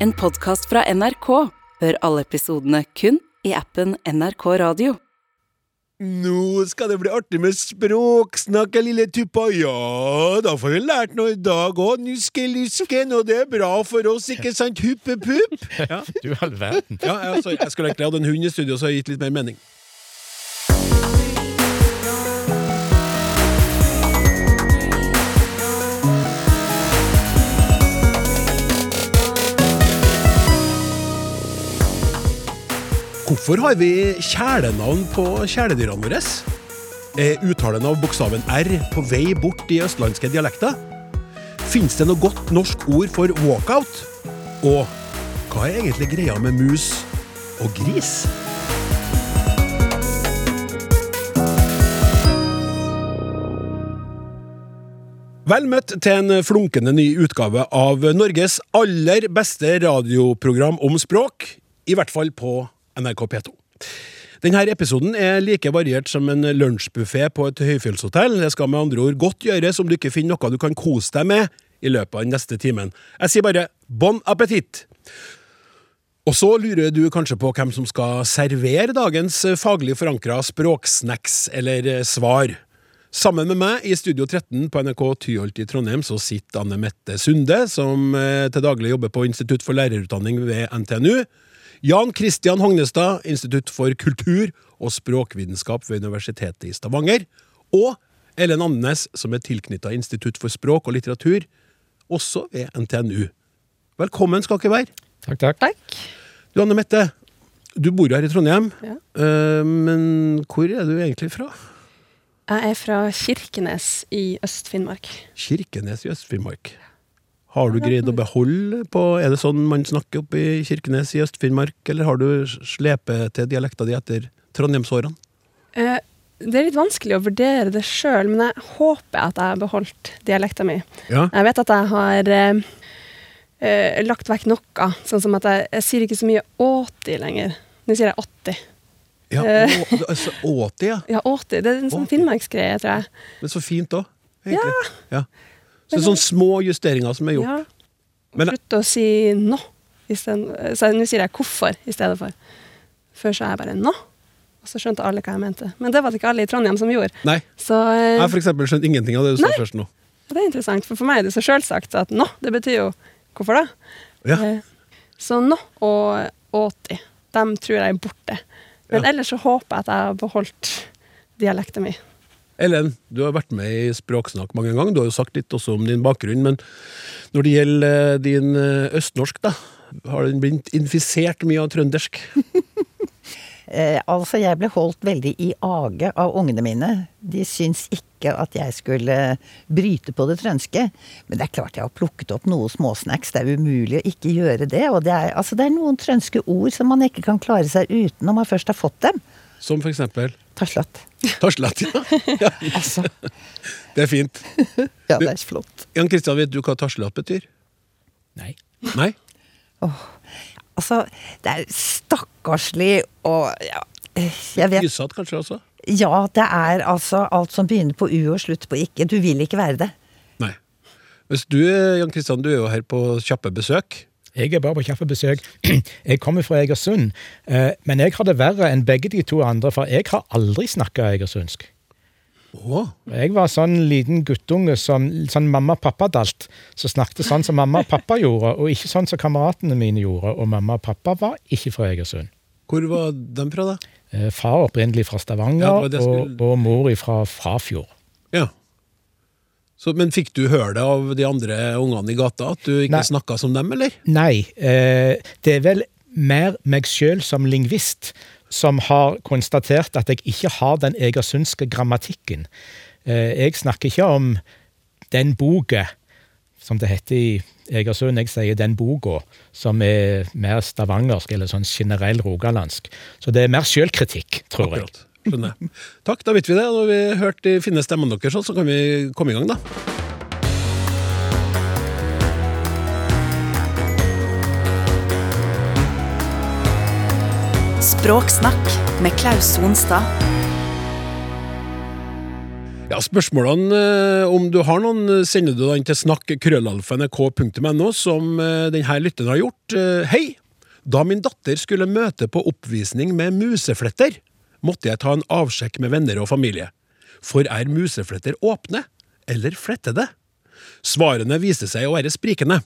[0.00, 1.28] En podkast fra NRK.
[1.82, 4.96] Hør alle episodene kun i appen NRK Radio.
[5.98, 9.48] Nå skal det bli artig med språksnakk, lille tuppa.
[9.50, 9.72] Ja,
[10.46, 11.98] da får vi lært noe i dag òg.
[12.06, 15.58] Nuskelusken, og det er bra for oss, ikke sant, huppepupp?
[15.90, 17.00] Ja, Du all verden.
[17.02, 19.34] ja altså, jeg skulle egentlig hatt en hund i studio, så har gitt litt mer
[19.40, 19.58] mening.
[33.28, 36.18] Hvorfor har vi kjælenavn på kjæledyrene våre?
[37.20, 40.72] Er uttalen av bokstaven R på vei bort i østlandske dialekter?
[41.68, 43.98] Fins det noe godt norsk ord for walkout?
[44.64, 44.88] Og
[45.52, 46.86] hva er egentlig greia med mus
[47.60, 48.14] og gris?
[55.52, 61.92] Vel møtt til en flunkende ny utgave av Norges aller beste radioprogram om språk, i
[61.92, 62.62] hvert fall på
[62.98, 63.54] NRK P2.
[64.44, 68.38] Denne episoden er like variert som en lunsjbuffé på et høyfjellshotell.
[68.42, 71.10] Det skal med andre ord godt gjøres om du ikke finner noe du kan kose
[71.16, 71.48] deg med
[71.82, 72.92] i løpet av den neste timen.
[73.18, 74.86] Jeg sier bare bon appétit!
[76.28, 82.02] Og så lurer du kanskje på hvem som skal servere dagens faglig forankra språksnacks eller
[82.04, 82.52] svar.
[83.08, 87.16] Sammen med meg i Studio 13 på NRK Tyholt i Trondheim så sitter Anne Mette
[87.16, 91.24] Sunde, som eh, til daglig jobber på Institutt for lærerutdanning ved NTNU.
[91.82, 94.50] Jan Christian Hognestad, Institutt for kultur
[94.82, 97.24] og språkvitenskap ved Universitetet i Stavanger.
[97.74, 97.94] Og
[98.38, 101.46] Ellen Andenes, som er tilknytta Institutt for språk og litteratur,
[102.10, 103.28] også ved NTNU.
[103.98, 104.92] Velkommen skal dere være.
[105.26, 105.58] Takk, takk.
[105.62, 105.96] Takk.
[106.54, 107.08] Du, Anne Mette,
[107.78, 108.94] du bor jo her i Trondheim, Ja.
[109.18, 111.50] eh, men hvor er du egentlig fra?
[112.48, 115.06] Jeg er fra Kirkenes i Øst-Finnmark.
[115.36, 116.72] Kirkenes i Øst-Finnmark.
[117.56, 121.22] Har du greid å beholde på Er det sånn man snakker oppe i Kirkenes i
[121.24, 125.14] Øst-Finnmark, eller har du slepet til dialekta di etter Trondheimsårene?
[125.78, 125.96] Eh,
[126.38, 130.12] det er litt vanskelig å vurdere det sjøl, men jeg håper at jeg har beholdt
[130.28, 130.76] dialekta mi.
[131.10, 131.24] Ja.
[131.32, 132.60] Jeg vet at jeg har eh,
[133.64, 137.56] eh, lagt vekk noe, sånn som at jeg, jeg sier ikke så mye 80 lenger.
[137.88, 138.62] Nå sier jeg 80.
[139.34, 139.74] ja Eh.
[139.92, 141.00] å, altså, 80, ja.
[141.16, 141.64] Ja, 80.
[141.64, 143.10] Det er en sånn finnmarksgreie, tror jeg.
[143.42, 144.06] Men så fint òg,
[144.46, 144.76] egentlig.
[145.10, 145.18] Ja.
[145.18, 145.24] Ja.
[145.88, 147.66] Så det er sånne små justeringer som er gjort.
[148.36, 148.44] Ja.
[148.44, 149.04] Slutt å si
[149.34, 149.58] 'nå'.
[150.12, 152.32] Så nå sier jeg 'hvorfor' i stedet for.
[153.14, 153.94] Før sa jeg bare 'nå',
[154.62, 155.72] og så skjønte alle hva jeg mente.
[155.78, 157.10] Men det var det ikke alle i Trondheim som gjorde.
[157.24, 159.86] Nei, Så eh, jeg har for eksempel skjønt ingenting av det du sa først nå.
[160.28, 162.92] det er interessant, for for meg er det så sjølsagt at 'nå', det betyr jo
[163.34, 163.68] 'hvorfor da?'
[164.26, 164.36] Ja.
[164.44, 164.60] Eh,
[165.18, 167.00] Så 'nå' og 80,
[167.32, 168.38] dem tror jeg er borte.
[168.90, 169.08] Men Ja.
[169.10, 170.84] ellers så håper jeg at jeg har beholdt
[171.40, 171.96] dialekten mi.
[172.58, 174.94] Ellen, du har vært med i Språksnakk mange ganger.
[174.94, 176.42] Du har jo sagt litt også om din bakgrunn.
[176.42, 176.58] Men
[177.36, 179.54] når det gjelder eh, din eh, østnorsk, da,
[180.10, 182.20] har den blitt infisert mye av trøndersk?
[183.68, 186.86] Eh, altså, jeg ble holdt veldig i age av ungene mine.
[187.20, 189.16] De syns ikke at jeg skulle
[189.68, 190.86] bryte på det trønske.
[191.28, 193.34] Men det er klart jeg har plukket opp noe småsnacks.
[193.34, 194.86] Det er umulig å ikke gjøre det.
[194.88, 197.92] Og det er, altså, det er noen trønske ord som man ikke kan klare seg
[197.92, 199.20] uten når man først har fått dem.
[199.60, 201.00] Som for eksempel Taslett.
[201.40, 201.80] Tarslett.
[201.80, 202.02] Ja.
[202.40, 203.04] ja, Altså,
[203.94, 204.40] det er fint.
[205.10, 205.86] ja, det er flott.
[205.94, 207.46] Jan Kristian, vet du hva tarslett betyr?
[208.38, 208.56] Nei.
[208.98, 209.12] Nei?
[209.82, 211.04] Altså,
[211.46, 213.84] det er stakkarslig og ja,
[214.58, 215.60] Jeg vet Gysete kanskje også?
[215.86, 219.06] Ja, det er altså alt som begynner på u og slutter på ikke.
[219.06, 219.90] Du vil ikke være det.
[220.42, 220.52] Nei.
[221.30, 224.07] Hvis du, Jan Kristian, du er jo her på kjappe besøk.
[224.38, 225.42] Jeg er bare på kaffebesøk.
[226.10, 227.10] Jeg kommer fra Egersund,
[227.50, 230.66] eh, men jeg har det verre enn begge de to andre, for jeg har aldri
[230.70, 231.66] snakka egersundsk.
[233.12, 236.48] Jeg var sånn liten guttunge som sånn mamma og pappa dalt.
[236.74, 240.32] som snakket sånn som mamma og pappa gjorde, og ikke sånn som kameratene mine gjorde,
[240.38, 242.28] og mamma og pappa var ikke fra Egersund.
[242.68, 243.76] hvor var de fra, da?
[244.12, 246.36] Eh, Far opprinnelig fra Stavanger, ja, skulle...
[246.40, 247.88] og, og mor fra Frafjord.
[248.32, 248.48] Ja.
[249.78, 253.04] Så, men fikk du høre det av de andre ungene i gata, at du ikke
[253.12, 253.94] snakka som dem, eller?
[254.10, 255.14] Nei, eh,
[255.46, 255.84] det er vel
[256.18, 258.10] mer meg sjøl som lingvist
[258.50, 262.46] som har konstatert at jeg ikke har den egersundske grammatikken.
[263.04, 264.32] Eh, jeg snakker ikke om
[265.14, 265.86] den boka,
[266.58, 267.28] som det heter i
[267.68, 268.18] Egersund.
[268.18, 269.20] Jeg sier den boka,
[269.52, 272.88] som er mer stavangersk eller sånn generell rogalandsk.
[273.22, 274.88] Så det er mer sjølkritikk, tror jeg.
[275.26, 275.70] Skjønner jeg.
[276.06, 276.66] Takk, da vet vi det.
[276.68, 279.58] Når vi har hørt de fine stemmene deres, så kan vi komme i gang, da.
[287.88, 290.02] Språksnakk med Klaus Sonstad.
[292.88, 298.70] Ja, Spørsmålene, eh, om du har noen, eh, sender du den til snakk.krøllalfa.nrk.no, som eh,
[298.72, 299.76] denne lytteren har gjort.
[300.08, 300.38] Hei!
[300.88, 304.16] Da min datter skulle møte på oppvisning med musefletter,
[304.64, 306.70] måtte jeg ta en avsjekk med venner og familie.
[307.24, 308.84] For er musefletter åpne
[309.28, 310.08] eller flettede?
[310.82, 312.60] Svarene viste seg å være sprikende.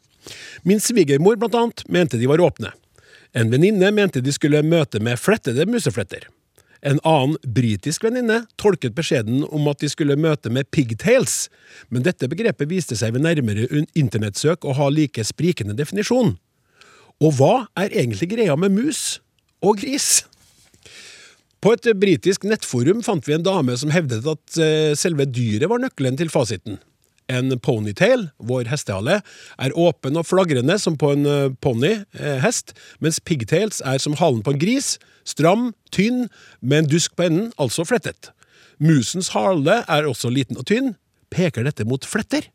[0.68, 2.72] Min svigermor blant annet mente de var åpne.
[3.32, 6.28] En venninne mente de skulle møte med flettede musefletter.
[6.82, 11.46] En annen britisk venninne tolket beskjeden om at de skulle møte med pigtails,
[11.88, 16.34] men dette begrepet viste seg ved nærmere internettsøk å ha like sprikende definisjon.
[17.22, 19.20] Og hva er egentlig greia med mus
[19.62, 20.24] og gris?
[21.62, 25.78] På et britisk nettforum fant vi en dame som hevdet at eh, selve dyret var
[25.78, 26.80] nøkkelen til fasiten.
[27.30, 29.20] En ponytail, vår hestehale,
[29.62, 34.42] er åpen og flagrende som på en eh, eh, hest, mens pigtails er som halen
[34.42, 36.26] på en gris, stram, tynn,
[36.58, 38.32] med en dusk på enden, altså flettet.
[38.82, 40.96] Musens hale er også liten og tynn.
[41.30, 42.50] Peker dette mot fletter?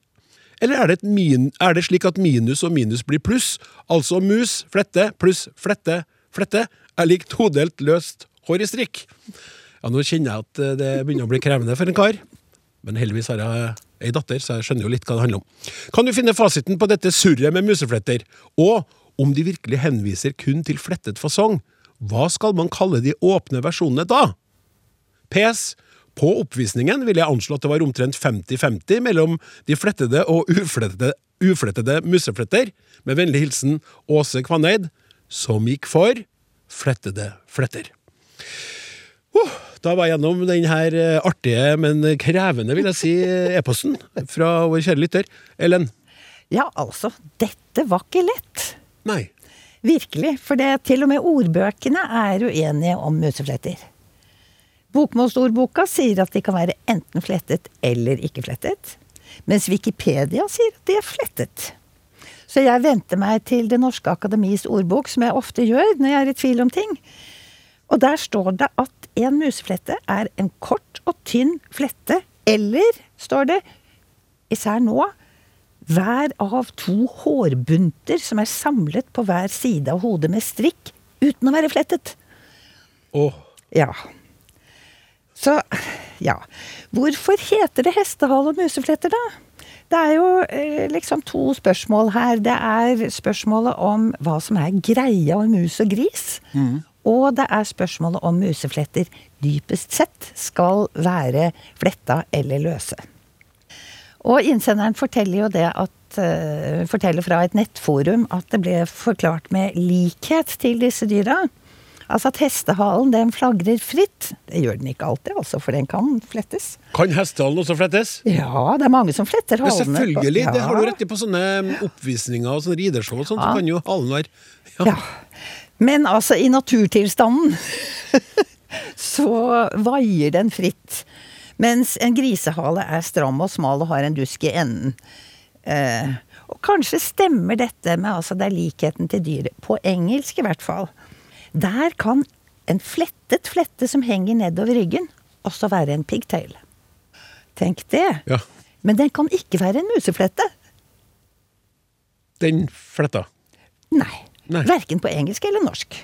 [0.60, 3.56] Eller er det, et min, er det slik at minus og minus blir pluss,
[3.88, 6.01] altså mus, flette, pluss flette,
[6.36, 6.68] flette,
[6.98, 9.05] er lik todelt løst hår i strikk?
[9.83, 12.19] Ja, nå kjenner jeg at eh, det begynner å bli krevende for en kar.
[12.88, 13.71] Men heldigvis har jeg
[14.07, 15.73] ei datter, så jeg skjønner jo litt hva det handler om.
[15.95, 18.23] Kan du finne fasiten på dette surret med musefletter?
[18.61, 18.85] Og
[19.21, 21.59] om de virkelig henviser kun til flettet fasong,
[21.97, 24.31] hva skal man kalle de åpne versjonene da?
[25.33, 25.73] PS.
[26.17, 29.35] På oppvisningen vil jeg anslå at det var omtrent 50-50 mellom
[29.69, 31.11] de flettede og uflettede,
[31.45, 32.71] uflettede musefletter.
[33.05, 33.77] Med vennlig hilsen
[34.09, 34.89] Åse Kvaneid,
[35.29, 36.25] som gikk for
[36.71, 37.91] flettede fletter.
[39.38, 39.56] Oh,
[39.86, 43.98] da var jeg gjennom den her eh, artige, men krevende, vil jeg si, eh, e-posten
[44.31, 45.30] fra vår kjære lytter.
[45.62, 45.89] Ellen?
[46.54, 47.12] Ja, altså,
[47.42, 48.72] dette var ikke lett.
[49.07, 49.28] Nei.
[49.86, 50.38] Virkelig.
[50.42, 53.78] For det, til og med ordbøkene er uenige om musefletter.
[54.95, 58.95] Bokmålsordboka sier at de kan være enten flettet eller ikke flettet.
[59.45, 61.72] Mens Wikipedia sier at de er flettet.
[62.48, 66.19] Så jeg venter meg til Det norske akademis ordbok, som jeg ofte gjør når jeg
[66.22, 66.95] er i tvil om ting.
[67.88, 73.48] Og der står det at en museflette er en kort og tynn flette, eller, står
[73.50, 73.62] det,
[74.54, 75.00] især nå,
[75.88, 80.92] hver av to hårbunter som er samlet på hver side av hodet med strikk,
[81.24, 82.16] uten å være flettet.
[83.16, 83.44] Åh,
[83.75, 83.92] Ja.
[85.38, 85.60] Så,
[86.24, 86.39] ja.
[86.95, 89.19] Hvorfor heter det hestehale og musefletter, da?
[89.92, 92.42] Det er jo eh, liksom to spørsmål her.
[92.44, 96.25] Det er spørsmålet om hva som er greia med mus og gris.
[97.07, 99.07] Og det er spørsmålet om musefletter
[99.44, 102.98] dypest sett skal være fletta eller løse.
[104.27, 109.48] Og innsenderen forteller jo det at eh, forteller fra et nettforum at det ble forklart
[109.56, 111.45] med likhet til disse dyra.
[112.07, 114.30] Altså at hestehalen den flagrer fritt.
[114.48, 116.77] Det gjør den ikke alltid, altså, for den kan flettes.
[116.95, 118.13] Kan hestehalen også flettes?
[118.27, 119.75] Ja, det er mange som fletter Ja, halene.
[119.75, 121.42] på- selvfølgelig, det har du rett i på sånne
[121.83, 124.31] oppvisninger og sånne rideshow og sånt, så kan jo halen være
[124.88, 124.95] Ja.
[125.77, 127.56] Men altså, i naturtilstanden
[129.13, 129.29] så
[129.77, 131.03] vaier den fritt.
[131.62, 134.94] Mens en grisehale er stram og smal og har en dusk i enden.
[135.68, 136.15] Eh,
[136.47, 139.56] og kanskje stemmer dette med altså det er likheten til dyret.
[139.65, 140.88] På engelsk i hvert fall.
[141.57, 142.24] Der kan
[142.69, 145.07] en flettet flette som henger nedover ryggen,
[145.47, 146.53] også være en pigtail.
[147.57, 148.06] Tenk det.
[148.29, 148.38] Ja,
[148.81, 150.44] Men den kan ikke være en museflette.
[152.39, 153.24] den fletta.
[153.91, 154.26] Nei.
[154.53, 154.63] Nei.
[154.67, 155.97] Verken på engelsk eller norsk.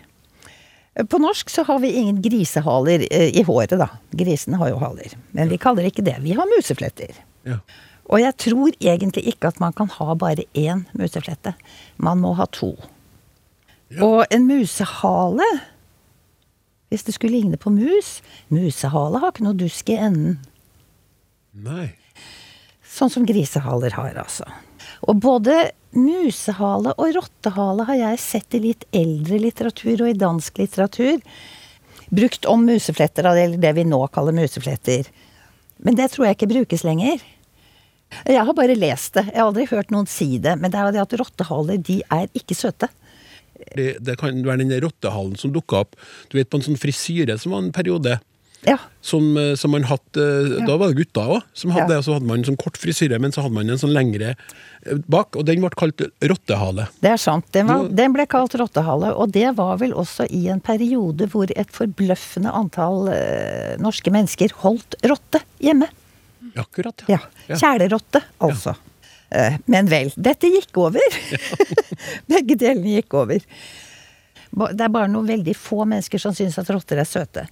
[1.09, 3.89] På norsk så har vi ingen grisehaler eh, i håret, da.
[4.11, 5.15] Grisene har jo haler.
[5.33, 6.19] Men vi kaller det ikke det.
[6.21, 7.15] Vi har musefletter.
[7.49, 7.57] Ja.
[8.11, 11.55] Og jeg tror egentlig ikke at man kan ha bare én museflette.
[11.97, 12.75] Man må ha to.
[13.89, 14.03] Ja.
[14.05, 15.45] Og en musehale
[16.89, 20.39] Hvis det skulle ligne på mus Musehale har ikke noe dusk i enden.
[21.53, 21.91] Nei.
[22.85, 24.45] Sånn som grisehaler har, altså.
[25.05, 30.61] Og både musehale og rottehale har jeg sett i litt eldre litteratur og i dansk
[30.61, 31.21] litteratur.
[32.13, 35.07] Brukt om musefletter, eller det vi nå kaller musefletter.
[35.83, 37.21] Men det tror jeg ikke brukes lenger.
[38.29, 39.25] Jeg har bare lest det.
[39.31, 40.53] Jeg har aldri hørt noen si det.
[40.61, 42.89] Men det er jo det at rottehaler, de er ikke søte.
[43.77, 45.93] Det, det kan være den rottehalen som dukka opp
[46.27, 48.17] Du vet på en sånn frisyre som var en periode.
[48.65, 48.77] Ja.
[49.03, 50.65] Som, eh, som man hatt eh, Ja.
[50.67, 51.87] Da var det gutta òg som hadde Ja.
[51.89, 51.97] det.
[51.97, 54.35] og Så hadde man en sånn kort frisyre, men så hadde man en sånn lengre
[54.85, 55.35] eh, bak.
[55.35, 56.87] Og den ble kalt rottehale.
[57.03, 57.45] Det er sant.
[57.51, 61.51] Den, var, den ble kalt rottehale, og det var vel også i en periode hvor
[61.55, 65.89] et forbløffende antall eh, norske mennesker holdt rotte hjemme.
[66.59, 67.19] Akkurat, Ja.
[67.49, 68.75] Kjælerotte, altså.
[69.33, 70.11] Eh, men vel.
[70.15, 71.01] Dette gikk over.
[72.29, 73.39] Begge delene gikk over.
[74.53, 77.47] Det er bare noen veldig få mennesker som syns at rotter er søte.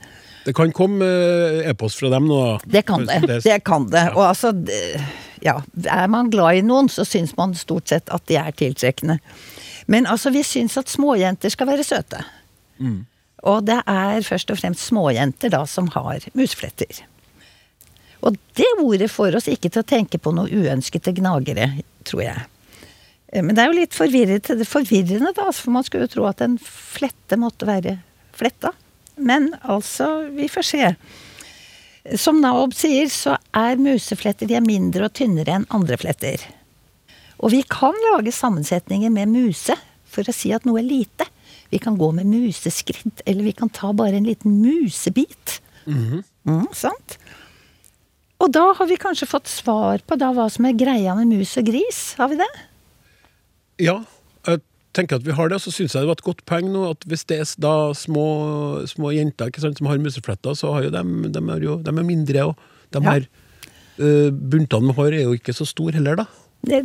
[0.46, 2.42] Det kan komme eh, e-post fra dem nå.
[2.66, 3.42] Det kan det.
[3.46, 4.08] Det kan det.
[4.16, 4.54] Og altså,
[5.46, 9.20] ja, er man glad i noen, så syns man stort sett at de er tiltrekkende.
[9.92, 12.24] Men altså, vi syns at småjenter skal være søte.
[13.42, 17.04] Og det er først og fremst småjenter da som har musfletter.
[18.22, 21.72] Og det ordet får oss ikke til å tenke på noen uønskede gnagere,
[22.06, 22.44] tror jeg.
[23.34, 26.44] Eh, Men det er jo litt forvirrende, forvirrende da, for man skulle jo tro at
[26.46, 27.98] en flette måtte være
[28.38, 28.76] fletta.
[29.22, 30.94] Men altså, vi får se.
[32.18, 36.42] Som Naob sier, så er musefletter de er mindre og tynnere enn andre fletter.
[37.42, 39.78] Og vi kan lage sammensetninger med muse
[40.12, 41.28] for å si at noe er lite.
[41.72, 45.62] Vi kan gå med museskritt, eller vi kan ta bare en liten musebit.
[46.50, 47.18] mm, sant?
[48.42, 51.54] Og da har vi kanskje fått svar på da hva som er greia med mus
[51.62, 52.02] og gris.
[52.18, 52.50] Har vi det?
[53.82, 54.02] Ja,
[54.98, 56.84] tenker at vi har det, og så syns jeg det var et godt poeng nå
[56.92, 58.26] at hvis det er da små,
[58.90, 62.08] små jenter sant, som har musefletter, så har jo dem, dem er jo de er
[62.08, 62.56] mindre, og
[62.92, 63.12] de Ja.
[63.16, 63.28] her
[64.02, 66.26] uh, buntene med hår er jo ikke så store heller, da.
[66.68, 66.84] det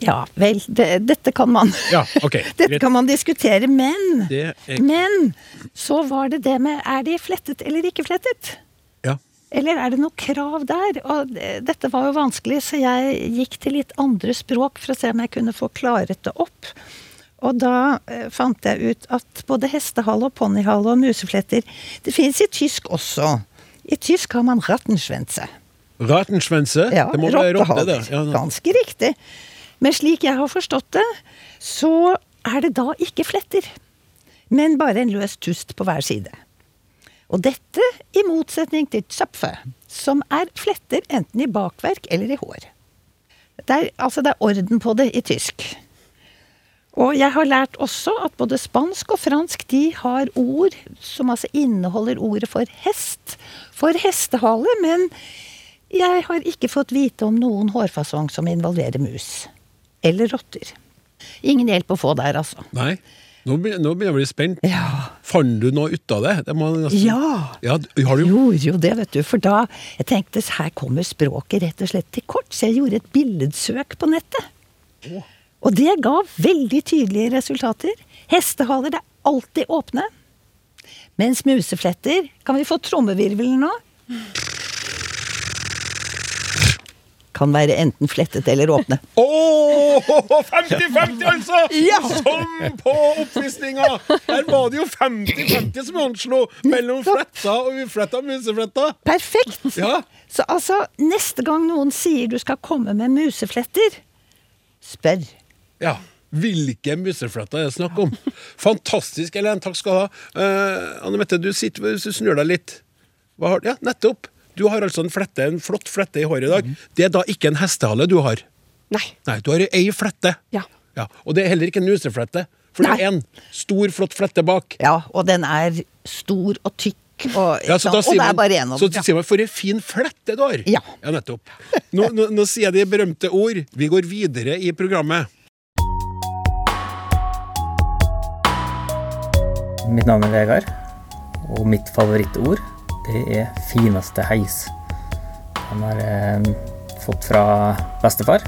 [0.00, 2.44] ja, vel, det, dette kan man Ja, okay.
[2.56, 5.34] Dette kan man diskutere, men er Men
[5.74, 8.56] så var det det med Er de flettet eller ikke flettet?
[9.56, 11.00] Eller er det noe krav der?
[11.08, 11.32] Og
[11.64, 15.22] dette var jo vanskelig, så jeg gikk til litt andre språk for å se om
[15.24, 16.72] jeg kunne få klaret det opp.
[17.44, 21.66] Og da eh, fant jeg ut at både hestehale og ponnihale og musefletter
[22.04, 23.36] Det fins i tysk også.
[23.86, 25.46] I tysk har man rattenschwänze.
[26.00, 26.88] Rattenschwänze?
[26.96, 28.00] Ja, det må være rotte, det.
[28.10, 29.12] Ja, Ganske riktig.
[29.84, 31.04] Men slik jeg har forstått det,
[31.62, 32.16] så
[32.48, 33.68] er det da ikke fletter.
[34.48, 36.32] Men bare en løs tust på hver side.
[37.32, 37.82] Og dette
[38.14, 39.52] i motsetning til zöpfe,
[39.90, 42.68] som er fletter enten i bakverk eller i hår.
[43.66, 45.64] Det er, altså det er orden på det i tysk.
[46.96, 51.50] Og jeg har lært også at både spansk og fransk de har ord som altså
[51.52, 53.36] inneholder ordet for hest,
[53.76, 55.10] for hestehale, men
[55.92, 59.44] jeg har ikke fått vite om noen hårfasong som involverer mus.
[60.06, 60.72] Eller rotter.
[61.44, 62.64] Ingen hjelp å få der, altså.
[62.76, 62.96] Nei.
[63.46, 64.58] Nå nå begynner jeg å bli spent.
[64.66, 64.86] Ja.
[65.22, 66.34] Fant du noe ut av det?
[66.48, 67.54] det nesten- Ja.
[67.62, 67.76] ja.
[67.78, 69.22] du- Har du Gjorde jo det, vet du.
[69.22, 69.66] For da
[69.98, 73.96] jeg tenkte her kommer språket rett og slett til kort, så jeg gjorde et billedsøk
[73.98, 75.22] på nettet.
[75.62, 77.94] Og det ga veldig tydelige resultater.
[78.28, 80.02] Hestehaler er alltid åpne.
[81.18, 83.72] Mens musefletter Kan vi få trommevirvelen nå?
[87.36, 88.98] Kan være enten flettet eller åpne.
[89.20, 90.08] Åh,
[90.48, 91.60] 50-50 altså!
[91.76, 92.00] Ja.
[92.08, 93.90] Som på oppvisninga!
[94.26, 98.90] Der var det jo 50-50 som anslo mellom fletta og ufletta musefletta.
[99.06, 99.60] Perfekt!
[99.76, 100.00] Ja.
[100.32, 104.00] Så altså, neste gang noen sier du skal komme med musefletter,
[104.84, 105.24] spør.
[105.84, 105.98] ja.
[106.36, 108.10] Hvilke musefletter er det snakk om?
[108.60, 109.60] Fantastisk, Ellen.
[109.62, 110.08] Takk skal du ha.
[110.34, 112.74] Uh, Anne Mette, du sitter hvis du snur deg litt.
[113.40, 114.26] Hva har, ja, nettopp.
[114.56, 116.68] Du har altså en flette, en flott flette i håret i dag.
[116.96, 118.40] Det er da ikke en hestehale du har.
[118.94, 119.02] Nei.
[119.28, 120.36] Nei, du har ei flette.
[120.54, 120.62] Ja.
[120.96, 122.46] Ja, Og det er heller ikke en museflette.
[122.76, 123.18] For det er en
[123.52, 124.78] stor, flott flette bak.
[124.80, 125.76] Ja, og den er
[126.08, 126.96] stor og tykk,
[127.34, 129.02] og, Ja, så da og sier det er man, bare så ja.
[129.04, 130.62] sier man 'for en fin flette du har'.
[130.68, 130.80] Ja.
[131.04, 131.40] nettopp.
[131.92, 133.64] Nå, nå, nå sier jeg de berømte ord.
[133.72, 135.26] Vi går videre i programmet.
[139.88, 140.66] Mitt navn er Vegard,
[141.56, 142.60] og mitt favorittord
[143.06, 144.66] det er 'fineste heis'.
[145.70, 146.54] Den har jeg
[147.04, 148.42] fått fra bestefar,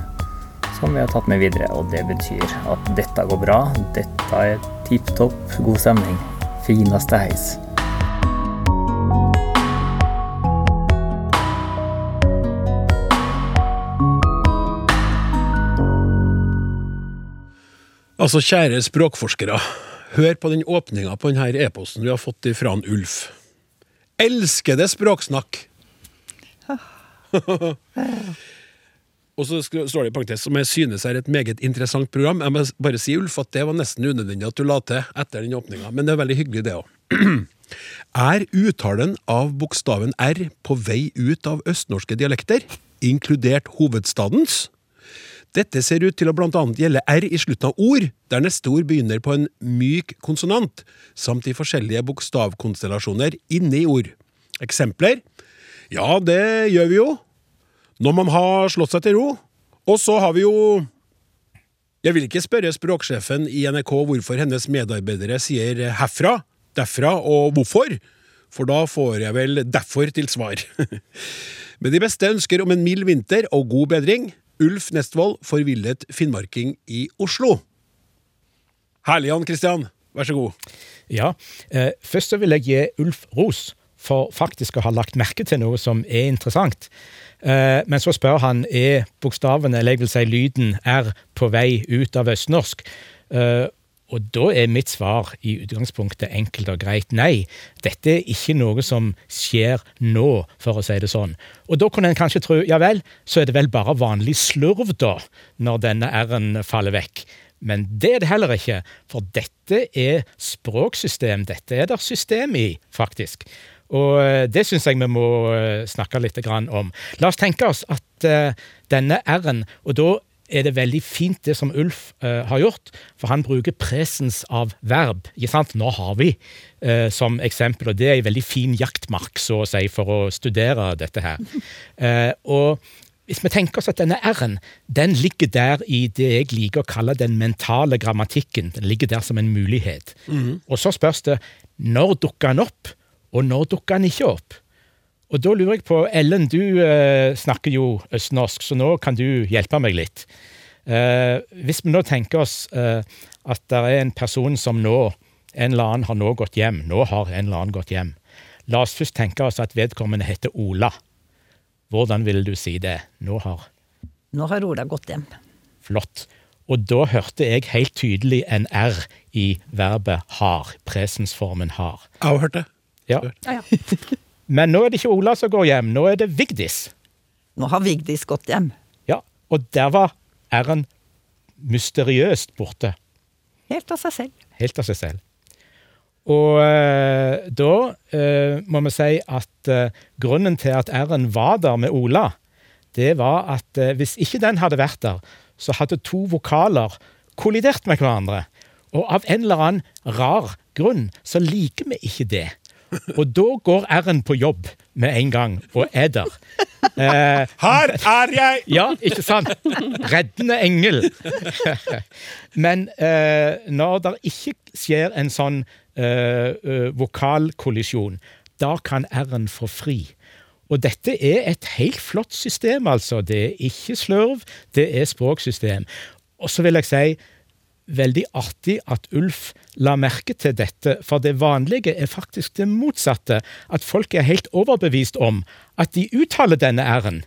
[0.81, 1.71] som vi har tatt med videre.
[1.71, 6.19] Og det betyr at dette går bra, dette er tipp topp, god stemning.
[6.67, 7.59] Fineste heis.
[18.19, 19.59] Altså, kjære språkforskere,
[20.19, 23.48] hør på den åpninga på denne e-posten vi har fått fra Ulf.
[24.19, 25.69] Elskede språksnakk!
[29.39, 32.43] Og så står det i parentes som jeg synes er et meget interessant program.
[32.43, 35.45] Jeg må bare si, Ulf, at det var nesten unødvendig at du la til etter
[35.45, 36.89] den åpninga, men det er veldig hyggelig, det òg.
[38.17, 42.65] Er uttalen av bokstaven R på vei ut av østnorske dialekter,
[43.05, 44.67] inkludert hovedstadens?
[45.57, 48.85] Dette ser ut til å annet gjelde R i slutten av ord, der neste ord
[48.89, 50.85] begynner på en myk konsonant,
[51.17, 54.13] samt i forskjellige bokstavkonstellasjoner inne i ord.
[54.61, 55.23] Eksempler?
[55.95, 57.09] Ja, det gjør vi jo.
[57.99, 59.29] Når man har slått seg til ro.
[59.89, 60.85] Og så har vi jo
[62.05, 66.37] Jeg vil ikke spørre språksjefen i NRK hvorfor hennes medarbeidere sier herfra,
[66.79, 67.97] derfra og hvorfor,
[68.55, 70.63] for da får jeg vel derfor til svar.
[71.83, 76.77] Med de beste ønsker om en mild vinter og god bedring, Ulf Nestvold, forvillet finnmarking
[76.91, 77.61] i Oslo.
[79.07, 79.87] Herlig, Jan Christian.
[80.17, 80.73] Vær så god.
[81.11, 81.33] Ja,
[81.71, 85.61] eh, Først så vil jeg gi Ulf ros for faktisk å ha lagt merke til
[85.63, 86.89] noe som er interessant.
[87.43, 91.85] Eh, men så spør han er bokstavene, eller jeg vil si lyden, R på vei
[91.89, 92.83] ut av østnorsk.
[93.31, 93.67] Eh,
[94.09, 97.45] og da er mitt svar i utgangspunktet enkelt og greit nei.
[97.85, 100.29] Dette er ikke noe som skjer nå,
[100.63, 101.37] for å si det sånn.
[101.69, 104.95] Og da kunne en kanskje tro ja vel, så er det vel bare vanlig slurv,
[104.97, 105.19] da,
[105.61, 107.27] når denne R-en faller vekk.
[107.61, 111.45] Men det er det heller ikke, for dette er språksystem.
[111.49, 113.45] Dette er det system i, faktisk.
[113.95, 116.93] Og eh, det syns jeg vi må eh, snakke litt om.
[117.21, 118.53] La oss tenke oss at uh,
[118.91, 120.09] denne R-en Og da
[120.49, 124.75] er det veldig fint det som Ulf uh, har gjort, for han bruker presens av
[124.81, 125.29] verb.
[125.37, 125.75] ikke sant?
[125.79, 126.33] Nå har vi
[126.85, 130.19] uh, som eksempel, og det er en veldig fin jaktmark så å si, for å
[130.35, 131.43] studere dette her.
[132.57, 132.81] og
[133.29, 134.57] hvis vi tenker oss at denne R-en
[134.89, 138.71] den ligger der i det jeg liker å kalle den mentale grammatikken.
[138.73, 140.15] Den ligger der som en mulighet.
[140.33, 140.63] Mm.
[140.65, 141.37] Og så spørs det
[141.77, 142.95] når dukker den opp,
[143.37, 144.57] og når dukker den ikke opp?
[145.29, 149.45] Og da lurer jeg på, Ellen, du eh, snakker jo østnorsk, så nå kan du
[149.51, 150.25] hjelpe meg litt.
[150.89, 153.03] Eh, hvis vi nå tenker oss eh,
[153.45, 155.11] at det er en person som nå,
[155.53, 158.15] en eller annen har nå gått hjem, nå har en eller annen gått hjem.
[158.73, 160.91] La oss først tenke oss at vedkommende heter Ola.
[161.93, 162.99] Hvordan vil du si det?
[163.25, 163.69] Nå har
[164.37, 165.25] Nå har Ola gått hjem.
[165.85, 166.27] Flott.
[166.69, 168.97] Og da hørte jeg helt tydelig en R
[169.33, 170.75] i verbet har.
[170.89, 172.05] Presensformen har.
[172.21, 172.65] Jeg har hørt det.
[173.09, 173.23] Ja.
[173.45, 174.19] Ja, ja.
[174.49, 176.89] Men nå er det ikke Ola som går hjem, nå er det Vigdis.
[177.59, 178.71] Nå har Vigdis gått hjem.
[179.11, 179.21] Ja,
[179.53, 180.15] Og der var
[180.53, 180.87] R-en
[181.59, 182.95] mysteriøst borte.
[183.69, 184.47] Helt av seg selv.
[184.61, 185.25] Helt av seg selv.
[186.29, 187.73] Og eh, da
[188.13, 192.31] eh, må vi si at eh, grunnen til at R-en var der med Ola,
[192.97, 195.23] det var at eh, hvis ikke den hadde vært der,
[195.61, 196.97] så hadde to vokaler
[197.41, 198.45] kollidert med hverandre.
[198.97, 202.47] Og av en eller annen rar grunn så liker vi ikke det.
[203.17, 204.69] Og da går R-en på jobb
[204.99, 206.31] med en gang, og er der.
[206.97, 208.63] Eh, Her er jeg!
[208.71, 209.51] Ja, ikke sant?
[210.13, 211.03] Reddende engel.
[212.55, 215.63] Men eh, når det ikke skjer en sånn
[215.99, 218.19] eh, eh, vokalkollisjon,
[218.63, 219.99] da kan R-en få fri.
[220.69, 223.23] Og dette er et helt flott system, altså.
[223.25, 224.43] Det er ikke slørv,
[224.77, 225.87] det er språksystem.
[226.39, 227.05] Og så vil jeg si
[227.89, 233.41] veldig artig at Ulf la merke til dette, for det vanlige er faktisk det motsatte.
[233.71, 235.45] At folk er helt overbevist om
[235.79, 237.23] at de uttaler denne r-en.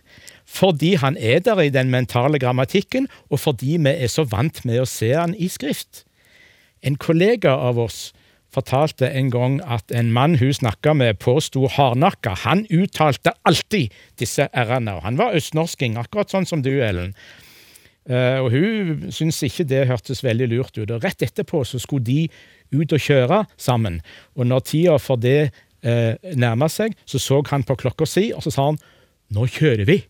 [0.46, 4.82] Fordi han er der i den mentale grammatikken, og fordi vi er så vant med
[4.82, 6.04] å se han i skrift.
[6.82, 8.10] En kollega av oss
[8.52, 12.34] fortalte en gang at en mann hun snakka med, påsto hardnakka.
[12.44, 17.14] Han uttalte alltid disse r-ene, og han var østnorsking, akkurat sånn som du, Ellen.
[18.10, 20.90] Uh, og hun syntes ikke det hørtes veldig lurt ut.
[20.90, 22.26] Og rett etterpå så skulle de
[22.74, 24.00] ut og kjøre sammen.
[24.34, 25.52] Og når tida for det
[25.84, 28.80] eh, nærma seg, så så han på klokka si, og så sa han
[29.32, 30.02] 'nå kjører vi'.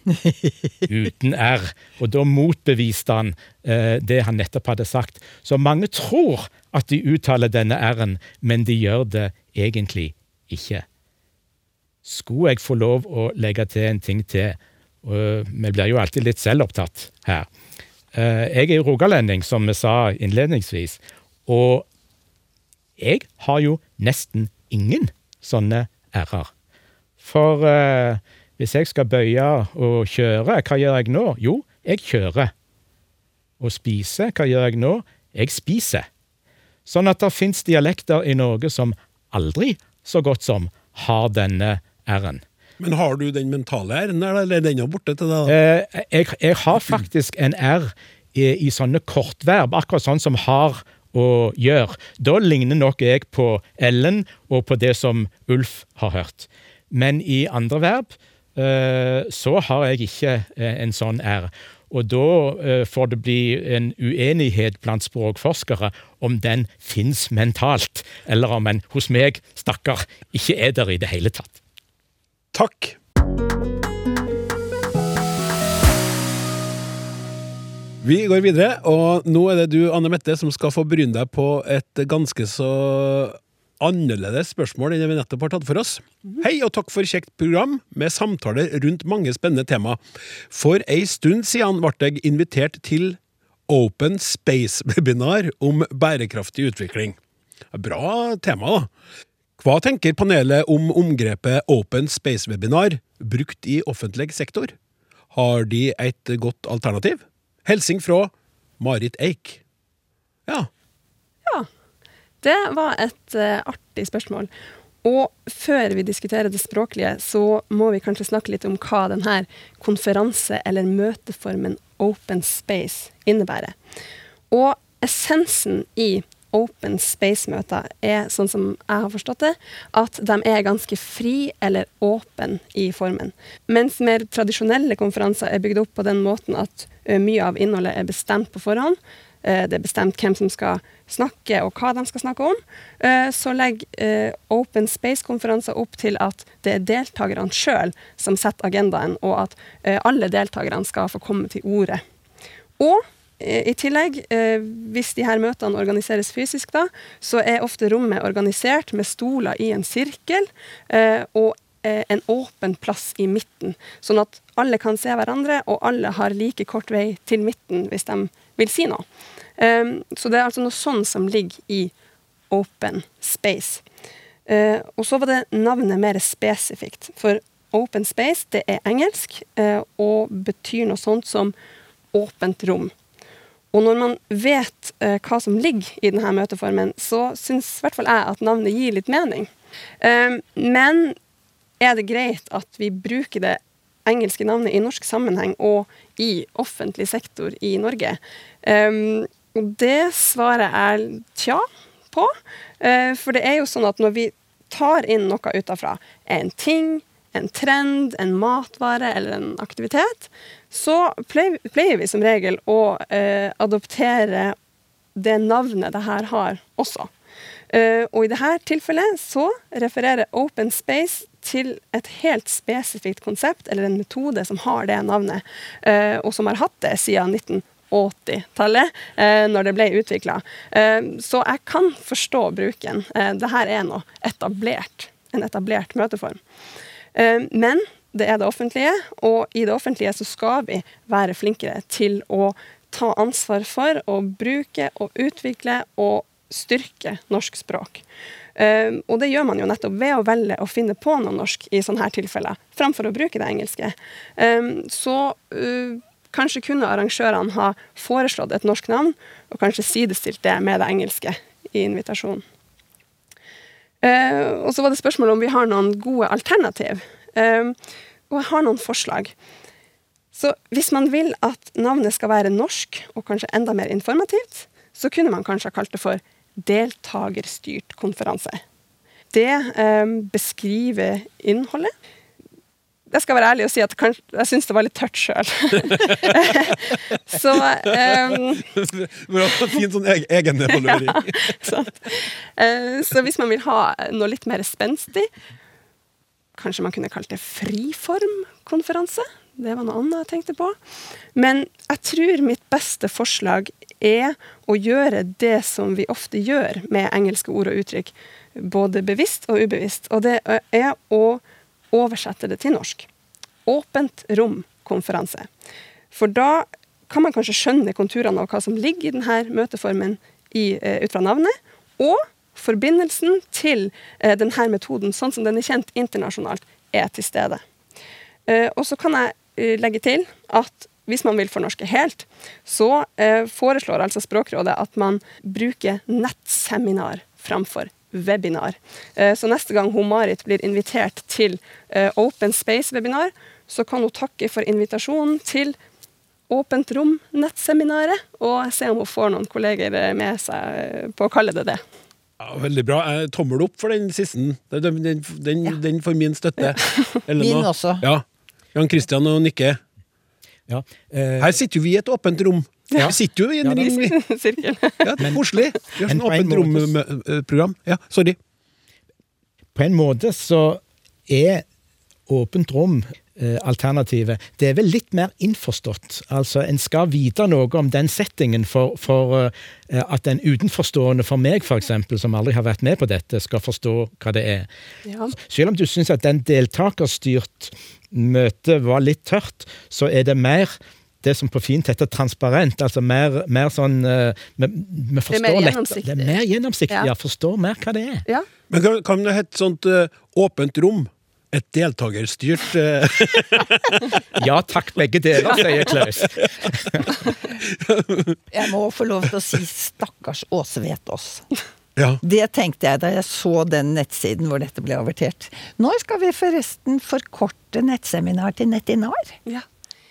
[1.04, 1.64] Uten R.
[2.00, 3.34] Og da motbeviste han
[3.64, 5.20] eh, det han nettopp hadde sagt.
[5.42, 10.14] Så mange tror at de uttaler denne R-en, men de gjør det egentlig
[10.48, 10.84] ikke.
[12.02, 14.56] Skulle jeg få lov å legge til en ting til?
[15.08, 17.46] Og vi blir jo alltid litt selvopptatt her.
[18.12, 20.98] Eh, jeg er jo rogalending, som vi sa innledningsvis,
[21.50, 21.86] og
[23.00, 25.08] jeg har jo nesten ingen
[25.40, 26.50] sånne r-er.
[27.16, 28.18] For eh,
[28.60, 29.46] hvis jeg skal bøye
[29.78, 31.24] og kjøre, hva gjør jeg nå?
[31.40, 32.52] Jo, jeg kjører.
[33.60, 34.98] Og spise, hva gjør jeg nå?
[35.36, 36.10] Jeg spiser.
[36.84, 38.92] Sånn at det fins dialekter i Norge som
[39.36, 40.68] aldri så godt som
[41.06, 41.78] har denne
[42.10, 42.40] r-en.
[42.80, 45.52] Men har du den mentale r-en eller er den borte til deg?
[45.52, 47.90] Eh, jeg, jeg, har faktisk en r
[48.32, 51.96] i, i, sånne kortverb, akkurat sånn som har og gjør.
[52.22, 56.46] Da ligner nok jeg på Ellen og på det som Ulf har hørt.
[56.90, 58.14] Men i andre verb
[58.54, 61.50] eh, så har jeg ikke eh, en sånn r.
[61.90, 63.40] Og da får det bli
[63.74, 65.88] en uenighet blant språkforskere
[66.22, 71.10] om den fins mentalt, eller om en hos meg, stakkar, ikke er der i det
[71.10, 71.58] hele tatt.
[72.56, 72.94] Takk.
[78.00, 81.30] Vi går videre, og nå er det du, Anne Mette, som skal få bryne deg
[81.36, 82.70] på et ganske så
[83.80, 85.98] annerledes spørsmål enn vi nettopp har tatt for oss.
[86.44, 89.96] Hei og takk for kjekt program med samtaler rundt mange spennende tema.
[90.52, 93.14] For ei stund siden ble jeg invitert til
[93.70, 97.14] Open Space-webinar om bærekraftig utvikling.
[97.78, 99.24] Bra tema, da.
[99.60, 104.70] Hva tenker panelet om omgrepet Open Space Webinar brukt i offentlig sektor?
[105.36, 107.20] Har de et godt alternativ?
[107.68, 108.30] Helsing fra
[108.80, 109.58] Marit Eik.
[110.48, 110.62] Ja.
[111.52, 111.60] Ja.
[112.40, 114.48] Det var et uh, artig spørsmål.
[115.04, 119.46] og før vi diskuterer det språklige, så må vi kanskje snakke litt om hva denne
[119.80, 123.72] konferanse- eller møteformen open space innebærer.
[124.52, 126.22] Og essensen i
[126.56, 129.54] open space-møter er, sånn som jeg har forstått det,
[129.94, 133.32] at de er ganske fri eller åpen i formen.
[133.66, 138.06] Mens mer tradisjonelle konferanser er bygd opp på den måten at mye av innholdet er
[138.08, 138.98] bestemt på forhånd.
[139.42, 142.56] Eh, Det er bestemt hvem som skal snakke og hva de skal snakke om.
[143.00, 148.66] Eh, Så legger eh, Open Space-konferanser opp til at det er deltakerne sjøl som setter
[148.68, 152.00] agendaen, og at eh, alle deltakerne skal få komme til orde.
[152.80, 153.08] Og eh,
[153.40, 154.60] i tillegg, eh,
[154.92, 156.84] hvis de her møtene organiseres fysisk, da,
[157.24, 160.44] så er ofte rommet organisert med stoler i en sirkel
[160.92, 161.54] eh, og
[161.86, 163.74] eh, en åpen plass i midten,
[164.04, 168.08] sånn at alle kan se hverandre, og alle har like kort vei til midten hvis
[168.10, 168.26] de
[168.60, 169.06] vil si noe.
[169.60, 171.90] Så det er altså noe sånn som ligger i
[172.48, 173.82] open space.
[174.96, 177.42] Og så var det navnet mer spesifikt, for
[177.76, 179.42] open space det er engelsk
[180.00, 181.52] og betyr noe sånt som
[182.16, 182.88] åpent rom.
[183.70, 187.98] Og når man vet eh, hva som ligger i denne møteformen, så syns i hvert
[187.98, 189.46] fall jeg at navnet gir litt mening.
[190.02, 191.02] Eh, men
[191.80, 193.56] er det greit at vi bruker det
[194.10, 198.16] engelske navnet i norsk sammenheng og i offentlig sektor i Norge?
[198.66, 198.90] Eh,
[199.58, 201.60] og det svarer jeg tja
[202.14, 202.26] på.
[202.78, 204.26] Eh, for det er jo sånn at når vi
[204.70, 205.96] tar inn noe utafra,
[206.30, 207.00] en ting,
[207.32, 210.30] en trend, en matvare eller en aktivitet,
[210.70, 214.52] så pleier, vi som regel å eh, adoptere
[215.14, 217.08] det navnet det her har også.
[217.68, 219.46] Eh, og i dette tilfellet så
[219.82, 225.46] refererer Open Space til et helt spesifikt konsept, eller en metode som har det navnet,
[225.82, 230.40] eh, og som har hatt det siden 1980-tallet, eh, når det ble utvikla.
[230.70, 233.04] Eh, så jeg kan forstå bruken.
[233.14, 236.42] Eh, Dette er noe etablert, en etablert møteform.
[237.14, 237.80] Eh, Men
[238.12, 238.92] det er det offentlige,
[239.22, 242.52] og i det offentlige så skal vi være flinkere til å
[242.90, 248.02] ta ansvar for å bruke og utvikle og styrke norsk språk.
[248.54, 251.68] Eh, og det gjør man jo nettopp ved å velge å finne på noe norsk
[251.70, 253.92] i sånne her tilfeller, framfor å bruke det engelske.
[254.34, 255.16] Eh, så
[256.34, 259.14] kanskje kunne arrangørene ha foreslått et norsk navn,
[259.50, 261.36] og kanskje sidestilt det med det engelske
[261.72, 262.42] i invitasjonen.
[264.02, 267.02] Eh, og så var det spørsmålet om vi har noen gode alternativ.
[267.36, 267.72] Eh,
[268.30, 269.32] og jeg har noen forslag.
[270.32, 275.10] Så hvis man vil at navnet skal være norsk, og kanskje enda mer informativt, så
[275.12, 276.22] kunne man kanskje ha kalt det for
[276.56, 278.52] deltakerstyrt konferanse.
[279.34, 281.92] Det eh, beskriver innholdet.
[283.10, 285.48] Jeg skal være ærlig og si at kanskje, jeg syns det var litt tørt sjøl.
[287.42, 288.54] så um,
[289.30, 290.98] Bra, Fin sånn eg- ja,
[291.66, 291.90] sant.
[292.54, 293.80] Uh, Så hvis man vil ha
[294.14, 295.26] noe litt mer spenstig,
[296.60, 299.24] kanskje man kunne kalt det friformkonferanse.
[299.60, 300.68] Det var noe annet jeg tenkte på.
[301.36, 303.68] Men jeg tror mitt beste forslag
[304.00, 304.36] er
[304.70, 308.12] å gjøre det som vi ofte gjør med engelske ord og uttrykk,
[308.72, 310.08] både bevisst og ubevisst.
[310.14, 311.40] Og det er å
[311.96, 313.06] oversette det til norsk.
[313.70, 315.46] Åpent rom-konferanse.
[316.10, 316.64] For da
[317.10, 320.16] kan man kanskje skjønne konturene av hva som ligger i denne møteformen
[320.54, 321.52] i, eh, ut fra navnet,
[321.98, 322.18] og
[322.54, 326.62] forbindelsen til eh, denne metoden, sånn som den er kjent internasjonalt,
[326.94, 327.60] er til stede.
[328.46, 329.36] Eh, og så kan jeg
[329.82, 332.22] legge til at hvis man vil fornorske helt,
[332.64, 333.02] så
[333.50, 338.74] foreslår altså Språkrådet at man bruker nettseminar framfor webinar.
[339.14, 343.30] Eh, så neste gang hun Marit blir invitert til eh, Open Space-webinar,
[343.70, 345.76] så kan hun takke for invitasjonen til
[346.50, 351.54] Åpent rom-nettseminaret, og se om hun får noen kolleger eh, med seg på å kalle
[351.54, 351.76] det det.
[352.40, 352.98] Ja, veldig bra.
[353.30, 354.56] Tommel opp for den siste.
[354.72, 356.72] Den, den, den, den får min støtte.
[357.30, 357.44] Elena.
[357.44, 357.98] Min også.
[358.02, 358.22] Ja.
[358.74, 359.74] Jan Christian og Nikke.
[360.70, 360.80] Ja.
[361.12, 362.62] Eh, Her sitter jo vi i et åpent rom.
[362.90, 363.06] Ja.
[363.10, 364.08] Vi sitter jo i en Ja, ring, vi.
[364.42, 364.76] Sirkel.
[364.82, 365.70] Ja, det er koselig.
[365.96, 367.74] Vi har sånn en åpent rom-program.
[367.86, 368.36] Ja, sorry.
[369.74, 370.80] på en måte så
[371.30, 371.62] er
[372.30, 373.00] åpent rom
[373.40, 374.42] eh, alternativet.
[374.60, 376.20] Det er vel litt mer innforstått.
[376.30, 381.40] Altså, En skal vite noe om den settingen for, for eh, at en utenforstående for
[381.42, 384.66] meg, eksempel, som aldri har vært med på dette, skal forstå hva det er.
[385.10, 385.26] Ja.
[385.48, 387.70] Selv om du syns at den deltakerstyrt
[388.10, 390.70] møte var litt tørt, så er det mer
[391.26, 392.80] det som på fint heter transparent.
[392.82, 397.06] Altså mer, mer sånn uh, Vi vi forstår mer lett- Det er mer gjennomsiktig, Ja.
[397.12, 397.14] ja.
[397.18, 398.20] Forstår mer hva det er.
[398.28, 398.42] ja.
[398.70, 400.06] Men kan, kan det hete sånt uh,
[400.38, 401.08] åpent rom?
[401.52, 403.02] Et deltakerstyrt uh...
[404.48, 406.20] Ja takk, begge deler, sier Klaus.
[408.54, 411.26] Jeg må få lov til å si stakkars Åse Vetås.
[411.98, 412.12] Ja.
[412.22, 415.50] Det tenkte jeg da jeg så den nettsiden hvor dette ble avertert.
[415.82, 419.34] Når skal vi forresten forkorte nettseminar til nettinar?
[419.50, 419.64] Ja.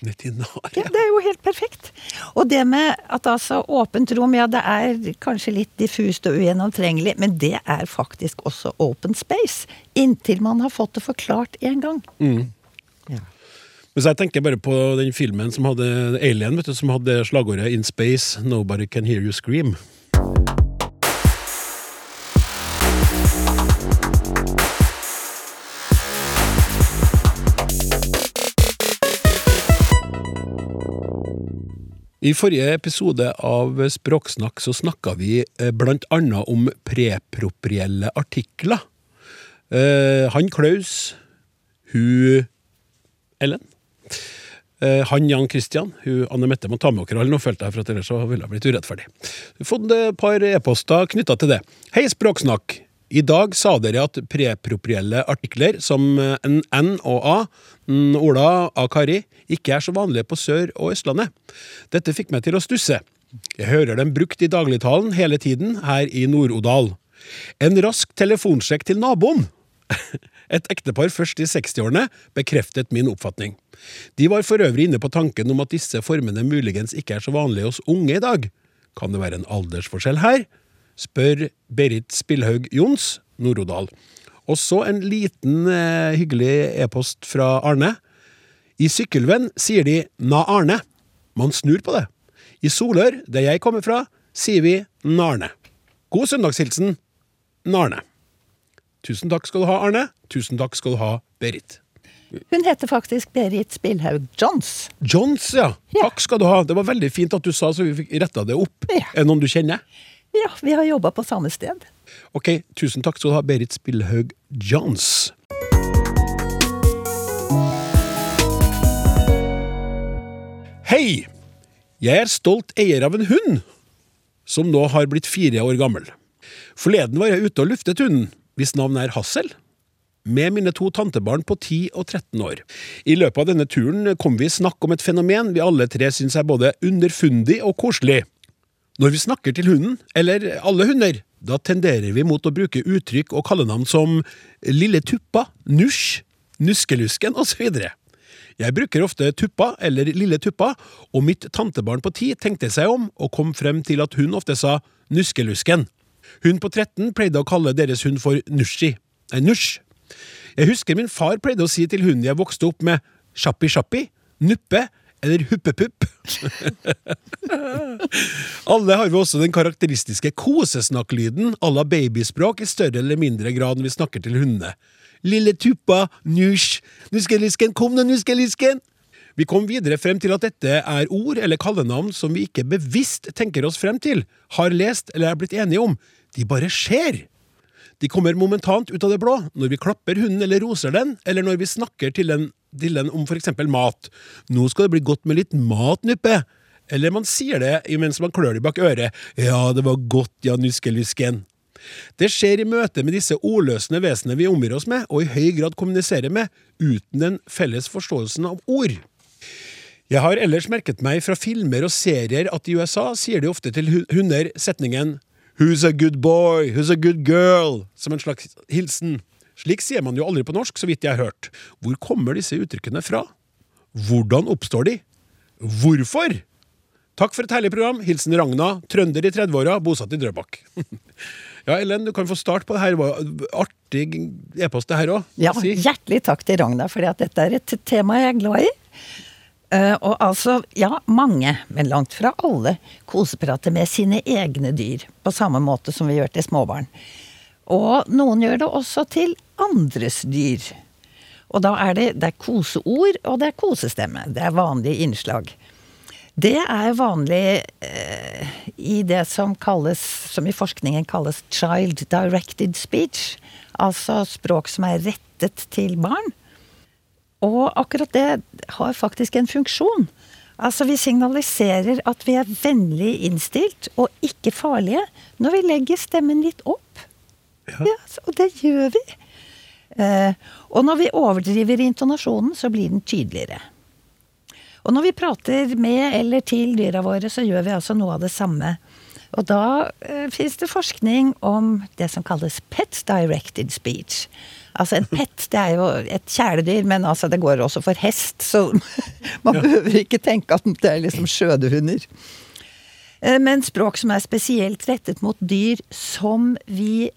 [0.06, 1.92] Netinar, Ja, det er jo helt perfekt.
[2.36, 7.18] Og det med at altså åpent rom, ja det er kanskje litt diffust og ugjennomtrengelig,
[7.20, 9.68] men det er faktisk også open space.
[10.00, 12.02] Inntil man har fått det forklart en gang.
[12.20, 13.22] Ja.
[13.96, 15.86] Men så jeg tenker bare på den filmen som hadde
[16.22, 19.76] Alien, vet du, som hadde slagordet 'In space, nobody can hear you scream'.
[32.20, 38.82] I forrige episode av Språksnakk så snakka vi eh, blant annet om preproprielle artikler.
[39.72, 41.14] Eh, han Klaus,
[41.94, 42.44] hun
[43.40, 43.64] Ellen.
[44.84, 47.78] Eh, han Jan Christian, hun Anne Mette må ta med dere alle nå, følte jeg,
[47.78, 49.08] for at ellers så ville jeg blitt urettferdig.
[49.72, 51.64] Fått et par e-poster knytta til det.
[51.96, 52.82] Hei, Språksnakk.
[53.10, 57.38] I dag sa dere at preproprielle artikler som eh, N og A,
[57.90, 61.34] Ola, A Kari, ikke er så vanlige på Sør- og Østlandet.
[61.90, 63.00] Dette fikk meg til å stusse.
[63.58, 66.94] Jeg hører dem brukt i dagligtalen hele tiden her i Nord-Odal.
[67.62, 69.48] En rask telefonsjekk til naboen.
[70.56, 73.58] Et ektepar først i 60-årene bekreftet min oppfatning.
[74.22, 77.34] De var for øvrig inne på tanken om at disse formene muligens ikke er så
[77.34, 78.50] vanlige hos unge i dag.
[78.98, 80.46] Kan det være en aldersforskjell her?
[81.00, 83.90] Spør Berit Spillhaug Jons, Nord-Odal.
[84.50, 87.96] Og så en liten eh, hyggelig e-post fra Arne.
[88.80, 90.82] I Sykkelvenn sier de 'na Arne'.
[91.36, 92.08] Man snur på det.
[92.64, 95.52] I Solør, der jeg kommer fra, sier vi 'Narne'.
[96.10, 96.98] God søndagshilsen,
[97.66, 98.02] Narne.
[99.06, 100.10] Tusen takk skal du ha, Arne.
[100.30, 101.80] Tusen takk skal du ha, Berit.
[102.30, 104.90] Hun heter faktisk Berit Spillhaug Johns.
[105.02, 105.74] Johns, ja.
[105.96, 106.10] Ja.
[106.10, 106.64] Takk skal du ha.
[106.64, 108.90] Det var veldig fint at du sa, så vi fikk retta det opp.
[108.90, 109.06] Ja.
[109.14, 109.82] Er det noen du kjenner?
[110.36, 111.86] Ja, vi har jobba på samme sted.
[112.38, 115.32] Ok, tusen takk skal du ha, Berit Spillhaug Johns.
[120.90, 121.26] Hei!
[122.00, 123.58] Jeg er stolt eier av en hund,
[124.48, 126.06] som nå har blitt fire år gammel.
[126.80, 129.52] Forleden var jeg ute og luftet hunden, hvis navn er Hassel,
[130.24, 132.64] med mine to tantebarn på 10 og 13 år.
[133.04, 136.10] I løpet av denne turen kom vi i snakk om et fenomen vi alle tre
[136.14, 138.24] syns er både underfundig og koselig.
[139.00, 143.32] Når vi snakker til hunden, eller alle hunder, da tenderer vi mot å bruke uttrykk
[143.32, 144.18] og kallenavn som
[144.68, 146.20] lille tuppa, nusj,
[146.60, 147.64] nuskelusken osv.
[148.60, 150.74] Jeg bruker ofte tuppa eller lille tuppa,
[151.16, 154.58] og mitt tantebarn på ti tenkte seg om og kom frem til at hun ofte
[154.60, 154.82] sa
[155.16, 155.88] nuskelusken.
[156.44, 158.98] Hun på 13 pleide å kalle deres hund for Nushi.
[159.32, 159.80] Nei, Nusj.
[160.60, 163.00] Jeg husker min far pleide å si til hunden jeg vokste opp med
[163.38, 164.10] sjappi-sjappi,
[164.44, 164.90] nuppe
[165.24, 166.06] eller huppepupp.
[168.74, 173.80] Alle har vi også den karakteristiske kosesnakklyden à la babyspråk i større eller mindre grad
[173.80, 174.76] når vi snakker til hundene.
[175.28, 176.80] Lille tuppa, nusj,
[177.12, 178.80] nuskelisken, kom nå, nuskelisken!
[179.40, 183.30] Vi kom videre frem til at dette er ord eller kallenavn som vi ikke bevisst
[183.40, 184.26] tenker oss frem til,
[184.58, 185.96] har lest eller er blitt enige om.
[186.36, 187.24] De bare skjer.
[188.00, 191.44] De kommer momentant ut av det blå, når vi klapper hunden eller roser den, eller
[191.44, 192.48] når vi snakker til den,
[192.80, 194.08] til den om eksempel mat.
[194.50, 196.42] Nå skal det bli godt med litt mat, Nuppe.
[196.90, 199.14] Eller man sier det mens man klør det bak øret.
[199.38, 201.44] Ja, det var godt, ja, nuskelusken.
[202.20, 205.60] Det skjer i møte med disse ordløsende vesenene vi omgir oss med, og i høy
[205.60, 206.50] grad kommuniserer med,
[206.82, 208.98] uten den felles forståelsen av ord.
[210.10, 213.72] Jeg har ellers merket meg fra filmer og serier at i USA sier de ofte
[213.76, 215.20] til hunder setningen
[215.60, 216.72] Who's a good boy?
[216.72, 217.84] Who's a good girl?
[217.96, 219.18] Som en slags hilsen.
[219.60, 221.50] Slik sier man jo aldri på norsk, så vidt jeg har hørt.
[221.84, 223.26] Hvor kommer disse uttrykkene fra?
[224.08, 224.94] Hvordan oppstår de?
[225.60, 226.38] Hvorfor?
[227.20, 228.00] Takk for et herlig program.
[228.08, 230.62] Hilsen Ragna, trønder i 30-åra, bosatt i Drøbak.
[231.68, 232.96] ja, Ellen, du kan få start på det her.
[232.96, 234.06] Det var Artig
[234.56, 235.28] e-post, det her òg.
[235.44, 238.72] Ja, hjertelig takk til Ragna, for dette er et tema jeg er glad i.
[239.70, 245.06] Eh, og altså, ja, mange, men langt fra alle, koseprater med sine egne dyr.
[245.24, 246.90] På samme måte som vi gjør til småbarn.
[247.70, 250.64] Og noen gjør det også til andres dyr.
[251.54, 254.26] Og da er det, det er koseord, og det er kosestemme.
[254.34, 255.54] Det er vanlige innslag.
[256.40, 260.02] Det er vanlig eh, i det som kalles,
[260.32, 263.36] som i forskningen kalles child directed speech.
[263.78, 266.34] Altså språk som er rettet til barn.
[267.46, 268.42] Og akkurat det
[268.76, 270.08] har faktisk en funksjon.
[270.60, 275.06] Altså Vi signaliserer at vi er vennlig innstilt og ikke farlige
[275.40, 277.06] når vi legger stemmen litt opp.
[277.70, 279.04] Ja, så- Og det gjør vi.
[280.04, 280.34] Eh,
[280.70, 283.60] og når vi overdriver intonasjonen, så blir den tydeligere.
[284.86, 288.22] Og når vi prater med eller til dyra våre, så gjør vi altså noe av
[288.22, 288.78] det samme.
[289.38, 294.26] Og da eh, fins det forskning om det som kalles pet directed speech.
[294.80, 295.88] Altså en pet, det er jo
[296.18, 298.68] et kjæledyr, men altså det går også for hest, så
[299.46, 302.06] man behøver ikke tenke at det er liksom skjødehunder.
[303.22, 307.12] Eh, Men språk som er spesielt rettet mot dyr som vi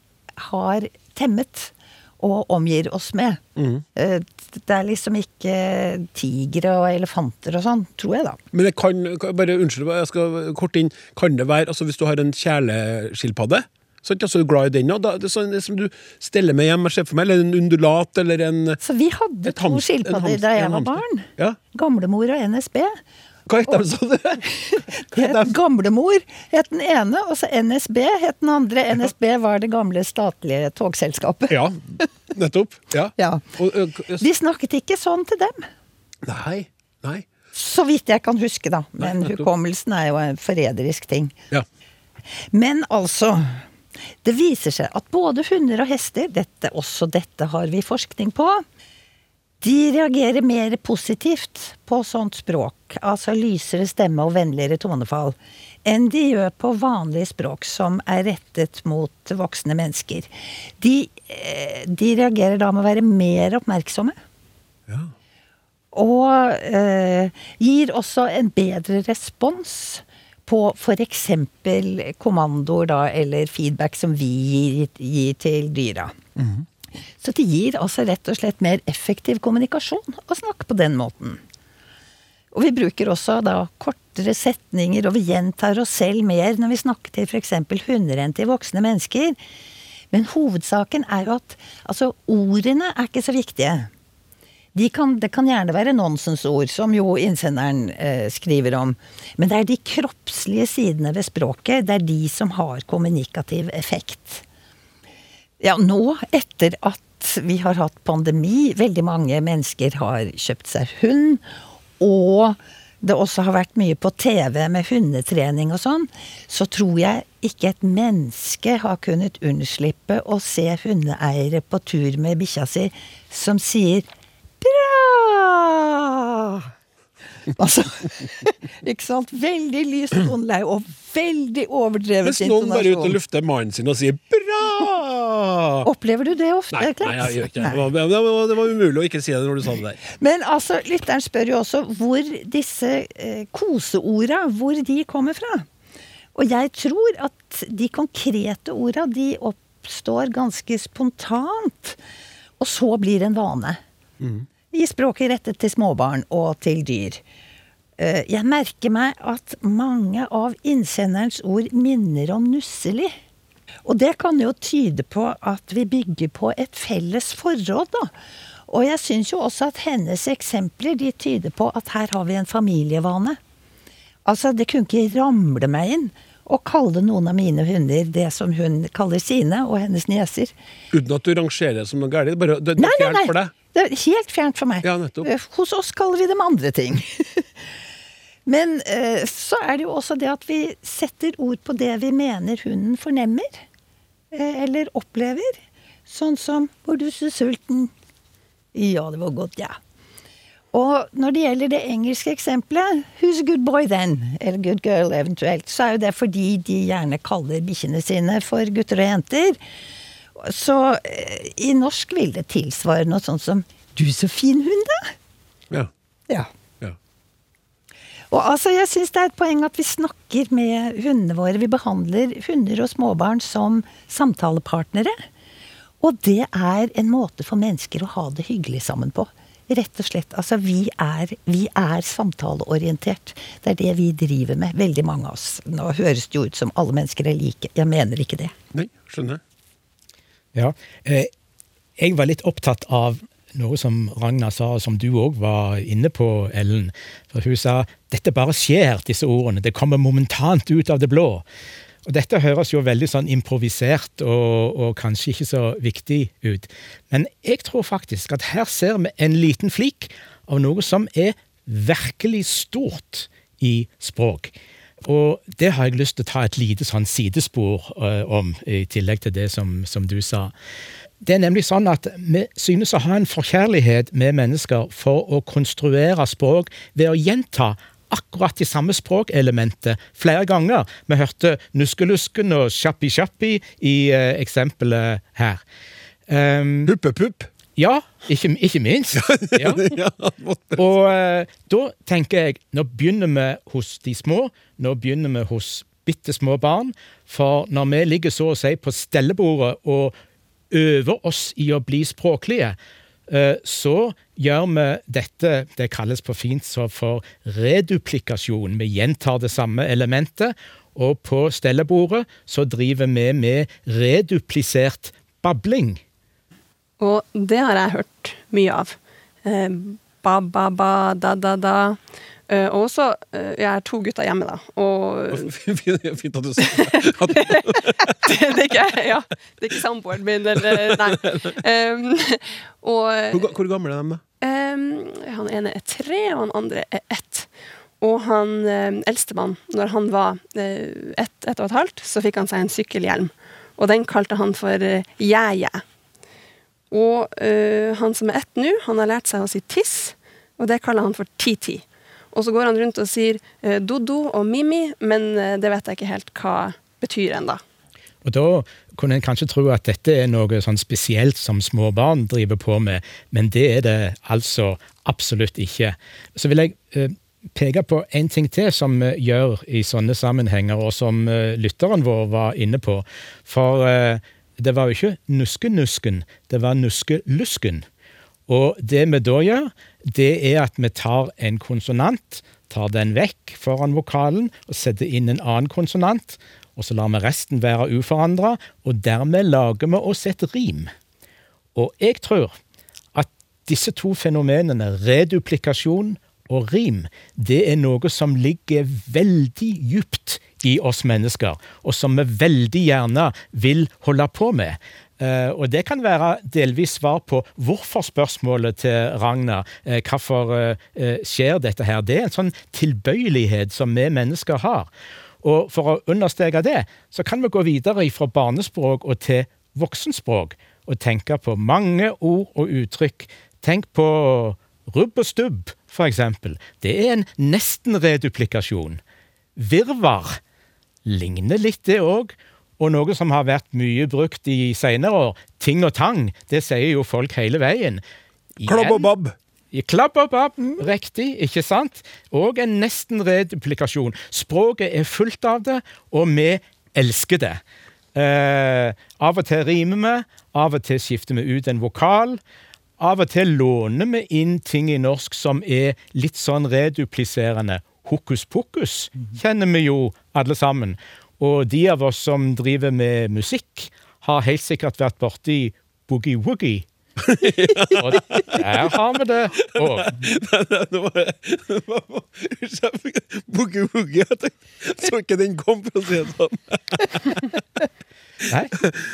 [0.51, 1.71] har temmet
[2.23, 3.39] og omgir oss med.
[3.59, 3.83] Mm.
[3.93, 5.55] Det er liksom ikke
[6.17, 8.35] tigre og elefanter og sånn, tror jeg da.
[8.53, 9.05] Men det kan,
[9.39, 10.93] bare unnskyld, jeg skal kort inn.
[11.19, 13.63] Kan det være, altså hvis du har en kjæleskilpadde,
[14.03, 15.05] så er du glad i den, òg.
[15.23, 15.85] det sånn som du
[16.19, 19.71] steller med hjem, jeg for meg, eller en undulat, eller en Så vi hadde to
[19.79, 21.21] skilpadder da jeg var barn.
[21.39, 21.53] Ja.
[21.79, 22.81] Gamlemor og NSB.
[23.51, 24.17] Hva het de, sa du?
[25.23, 25.51] Het?
[25.57, 26.21] Gamlemor
[26.53, 28.85] het den ene, og så NSB het den andre.
[29.01, 31.51] NSB var det gamle statlige togselskapet.
[31.53, 31.67] Ja,
[32.39, 32.77] nettopp.
[32.95, 33.11] Ja.
[33.21, 33.33] Ja.
[34.23, 35.67] Vi snakket ikke sånn til dem.
[36.29, 36.67] nei,
[37.05, 37.21] nei.
[37.53, 38.85] Så vidt jeg kan huske, da.
[38.97, 41.27] Men nei, hukommelsen er jo en forræderisk ting.
[41.53, 41.67] Ja.
[42.55, 43.35] Men altså
[44.25, 48.47] Det viser seg at både hunder og hester, dette, også dette har vi forskning på,
[49.63, 55.35] de reagerer mer positivt på sånt språk, altså lysere stemme og vennligere tonefall,
[55.87, 60.27] enn de gjør på vanlig språk som er rettet mot voksne mennesker.
[60.83, 60.95] De,
[61.29, 64.15] eh, de reagerer da med å være mer oppmerksomme.
[64.91, 65.05] Ja.
[66.03, 67.31] Og eh,
[67.63, 70.03] gir også en bedre respons
[70.49, 71.29] på f.eks.
[72.19, 76.11] kommandoer da, eller feedback som vi gir, gir til dyra.
[77.23, 81.39] Så det gir altså rett og slett mer effektiv kommunikasjon å snakke på den måten.
[82.53, 86.83] Og vi bruker også da kortere setninger, og vi gjentar oss selv mer når vi
[86.83, 87.55] snakker til f.eks.
[88.37, 89.33] til voksne mennesker.
[90.13, 91.57] Men hovedsaken er jo at
[91.89, 93.75] altså, ordene er ikke så viktige.
[94.77, 98.95] De kan, det kan gjerne være nonsensord, som jo innsenderen eh, skriver om.
[99.37, 104.43] Men det er de kroppslige sidene ved språket, det er de som har kommunikativ effekt.
[105.63, 111.39] Ja, nå etter at vi har hatt pandemi, veldig mange mennesker har kjøpt seg hund,
[112.03, 112.59] og
[113.03, 116.09] det også har vært mye på TV med hundetrening og sånn,
[116.51, 122.43] så tror jeg ikke et menneske har kunnet unnslippe å se hundeeiere på tur med
[122.43, 122.89] bikkja si
[123.31, 124.03] som sier
[124.63, 125.23] bra!
[127.63, 127.83] Altså,
[128.93, 129.31] ikke sant?
[129.35, 133.89] Veldig lys toneleie og veldig overdrevet Hvis noen bare er ute og lufter mannen sin
[133.91, 135.83] og sier 'bra'!
[135.91, 136.79] Opplever du det ofte?
[136.79, 137.73] Nei, nei, jeg gjør ikke det.
[137.77, 139.99] Var, det var- det var umulig å ikke si det når du sa det der.
[140.21, 142.23] Men altså, lytteren spør jo også hvor
[142.57, 145.65] disse eh, koseorda, hvor de kommer fra.
[146.39, 151.97] Og jeg tror at de konkrete orda, de oppstår ganske spontant.
[152.63, 153.77] Og så blir det en vane.
[154.73, 157.19] I språket rettet til småbarn og til dyr.
[157.99, 163.11] Eh, Jeg merker meg at mange av innsenderens ord minner om nusselig.
[163.85, 168.09] Og det kan jo tyde på at vi bygger på et felles forråd, da.
[168.73, 172.37] Og jeg syns jo også at hennes eksempler de tyder på at her har vi
[172.41, 173.37] en familievane.
[174.29, 176.07] Altså, det kunne ikke ramle meg inn
[176.53, 180.51] å kalle noen av mine hunder det som hun kaller sine, og hennes nieser.
[180.93, 182.35] Uten at du rangerer som noe galt.
[182.41, 183.27] Bare, det, det Nei, er nei, fjernt nei.
[183.29, 183.53] for deg.
[183.73, 184.85] Det er helt fjernt for meg.
[184.85, 184.99] Ja.
[185.25, 186.99] Eh, Hos oss kaller vi dem andre ting.
[188.53, 192.11] Men eh, så er det jo også det at vi setter ord på det vi
[192.13, 193.61] mener hunden fornemmer.
[194.33, 195.61] eh, Eller opplever.
[196.05, 197.89] Sånn som 'Var du så sulten?'
[198.75, 199.69] Ja, det var godt, ja.
[200.75, 205.13] Og når det gjelder det engelske eksempelet, 'Who's a good boy then?' eller 'good girl'
[205.15, 209.57] eventuelt, så er jo det fordi de gjerne kaller bikkjene sine for gutter og jenter.
[210.51, 215.13] Så eh, i norsk vil det tilsvare noe sånt som 'Du, så fin hund, da'.
[215.77, 215.87] Ja.
[216.33, 216.45] Ja.
[216.81, 216.93] ja.
[218.33, 221.61] Og altså, jeg syns det er et poeng at vi snakker med hundene våre.
[221.61, 225.13] Vi behandler hunder og småbarn som samtalepartnere.
[226.03, 229.29] Og det er en måte for mennesker å ha det hyggelig sammen på.
[229.73, 230.35] Rett og slett.
[230.35, 233.37] Altså, vi er, vi er samtaleorientert.
[233.63, 235.61] Det er det vi driver med, veldig mange av oss.
[235.69, 237.71] Nå høres det jo ut som alle mennesker er like.
[237.77, 238.51] Jeg mener ikke det.
[238.77, 239.41] Nei, skjønner.
[240.59, 240.73] Ja,
[241.05, 241.29] eh,
[242.01, 243.21] jeg var litt opptatt av
[243.59, 246.91] noe som Ragna sa, og som du òg var inne på, Ellen.
[247.33, 249.63] For hun sa dette bare skjer, disse ordene.
[249.65, 251.43] Det kommer momentant ut av det blå.
[252.03, 256.67] Og Dette høres jo veldig sånn improvisert og, og kanskje ikke så viktig ut.
[257.15, 260.11] Men jeg tror faktisk at her ser vi en liten flik
[260.51, 263.29] av noe som er virkelig stort
[263.63, 264.51] i språk.
[265.11, 268.85] Og det har jeg lyst til å ta et lite sånn sidespor uh, om, i
[268.91, 270.49] tillegg til det som, som du sa.
[271.23, 275.43] Det er nemlig sånn at vi synes å ha en forkjærlighet med mennesker for å
[275.47, 277.75] konstruere språk ved å gjenta
[278.13, 280.85] akkurat de samme språkelementet flere ganger.
[281.09, 285.63] Vi hørte nuskelusken og sjappi-sjappi i uh, eksempelet her.
[286.33, 287.49] Um, Puppepupp.
[287.79, 289.17] Ja, ikke, ikke minst.
[289.63, 289.73] Ja.
[290.79, 294.47] Og eh, da tenker jeg, nå begynner vi hos de små,
[294.79, 296.93] nå begynner vi hos bitte små barn.
[297.25, 300.17] For når vi ligger så å si på stellebordet og
[300.73, 302.75] øver oss i å bli språklige,
[303.33, 304.87] eh, så gjør vi
[305.21, 307.25] dette, det kalles på fint så for
[307.57, 308.79] reduplikasjon.
[308.81, 310.57] Vi gjentar det samme elementet,
[310.93, 315.13] og på stellebordet så driver vi med reduplisert
[315.43, 315.97] babling.
[317.03, 318.95] Og det har jeg hørt mye av.
[319.49, 319.69] Eh,
[320.23, 321.77] ba, ba, ba, da, da, da.
[322.53, 324.59] Eh, og også eh, Jeg har to gutter hjemme, da.
[324.81, 325.39] Og
[326.21, 327.47] Fint at du sa det.
[328.33, 331.11] Det, er ikke, ja, det er ikke samboeren min, eller Nei.
[331.69, 332.07] Um,
[332.89, 334.19] og Hvor, hvor gamle er de, da?
[334.73, 334.85] um,
[335.37, 337.43] han ene er tre, og han andre er ett.
[338.03, 342.41] Og han um, eldstemann, når han var uh, ett, ett og et halvt, så fikk
[342.41, 343.29] han seg en sykkelhjelm.
[343.77, 345.71] Og den kalte han for uh, Jæ-jæ.
[346.93, 350.13] Og uh, han som er ett nå, han har lært seg å si tiss,
[350.61, 351.81] og det kaller han for ti-ti.
[352.37, 355.89] Og så går han rundt og sier uh, Dodo og Mimi, men uh, det vet
[355.89, 356.57] jeg ikke helt hva
[357.03, 357.57] betyr ennå.
[358.23, 358.45] Og da
[359.01, 363.03] kunne en kanskje tro at dette er noe sånn spesielt som småbarn driver på med,
[363.35, 363.97] men det er det
[364.31, 364.77] altså
[365.11, 365.95] absolutt ikke.
[366.39, 367.17] Så vil jeg
[367.59, 371.25] peke på en ting til som vi gjør i sånne sammenhenger, og som
[371.59, 373.01] lytteren vår var inne på.
[373.43, 373.83] For
[374.65, 377.83] det var jo ikke nuskenusken, det var nuskelusken.
[378.53, 379.69] Og det vi da gjør,
[380.17, 382.43] det er at vi tar en konsonant,
[382.73, 386.37] tar den vekk foran vokalen og setter inn en annen konsonant,
[386.77, 390.87] og så lar vi resten være uforandra, og dermed lager vi oss et rim.
[391.77, 392.53] Og jeg tror
[393.15, 393.29] at
[393.69, 396.17] disse to fenomenene, reduplikasjon
[396.53, 397.05] og rim,
[397.37, 400.39] det er noe som ligger veldig djupt
[400.69, 404.79] i oss mennesker, og som vi veldig gjerne vil holde på med.
[405.23, 409.63] Eh, og det kan være delvis svar på hvorfor-spørsmålet til Ragna.
[409.85, 412.03] Eh, hvorfor eh, skjer dette her?
[412.03, 414.91] Det er en sånn tilbøyelighet som vi mennesker har.
[415.47, 419.45] Og for å understreke det, så kan vi gå videre fra barnespråk og til
[419.79, 420.55] voksenspråk,
[420.91, 423.27] og tenke på mange ord og uttrykk.
[423.63, 424.07] Tenk på
[424.95, 426.57] rubb og stubb, for eksempel.
[426.83, 428.99] Det er en nesten-reduplikasjon.
[429.55, 430.41] Virvar
[431.05, 432.35] ligner litt, det òg.
[432.83, 436.97] Og noe som har vært mye brukt i seinere år, ting og tang, det sier
[436.97, 438.01] jo folk hele veien.
[438.59, 439.31] Klobb og bob.
[439.73, 442.03] I og babb, riktig, ikke sant?
[442.31, 444.13] Og en nesten reduplikasjon.
[444.29, 445.79] Språket er fullt av det,
[446.13, 446.59] og vi
[446.95, 447.55] elsker det.
[448.13, 450.13] Eh, av og til rimer vi,
[450.53, 452.37] av og til skifter vi ut en vokal.
[453.01, 457.81] Av og til låner vi inn ting i norsk som er litt sånn redupliserende.
[458.11, 460.97] Hokus pokus kjenner vi jo alle sammen.
[461.43, 463.91] Og de av oss som driver med musikk,
[464.27, 465.73] har helt sikkert vært borti
[466.11, 466.85] boogie-woogie.
[468.03, 469.41] Og der har vi det
[469.77, 469.99] òg.
[470.93, 471.13] Det var
[473.57, 474.25] Boogie Woogie.
[474.25, 476.55] Jeg så ikke den kom, for å si det sånn.
[478.51, 478.65] Nei,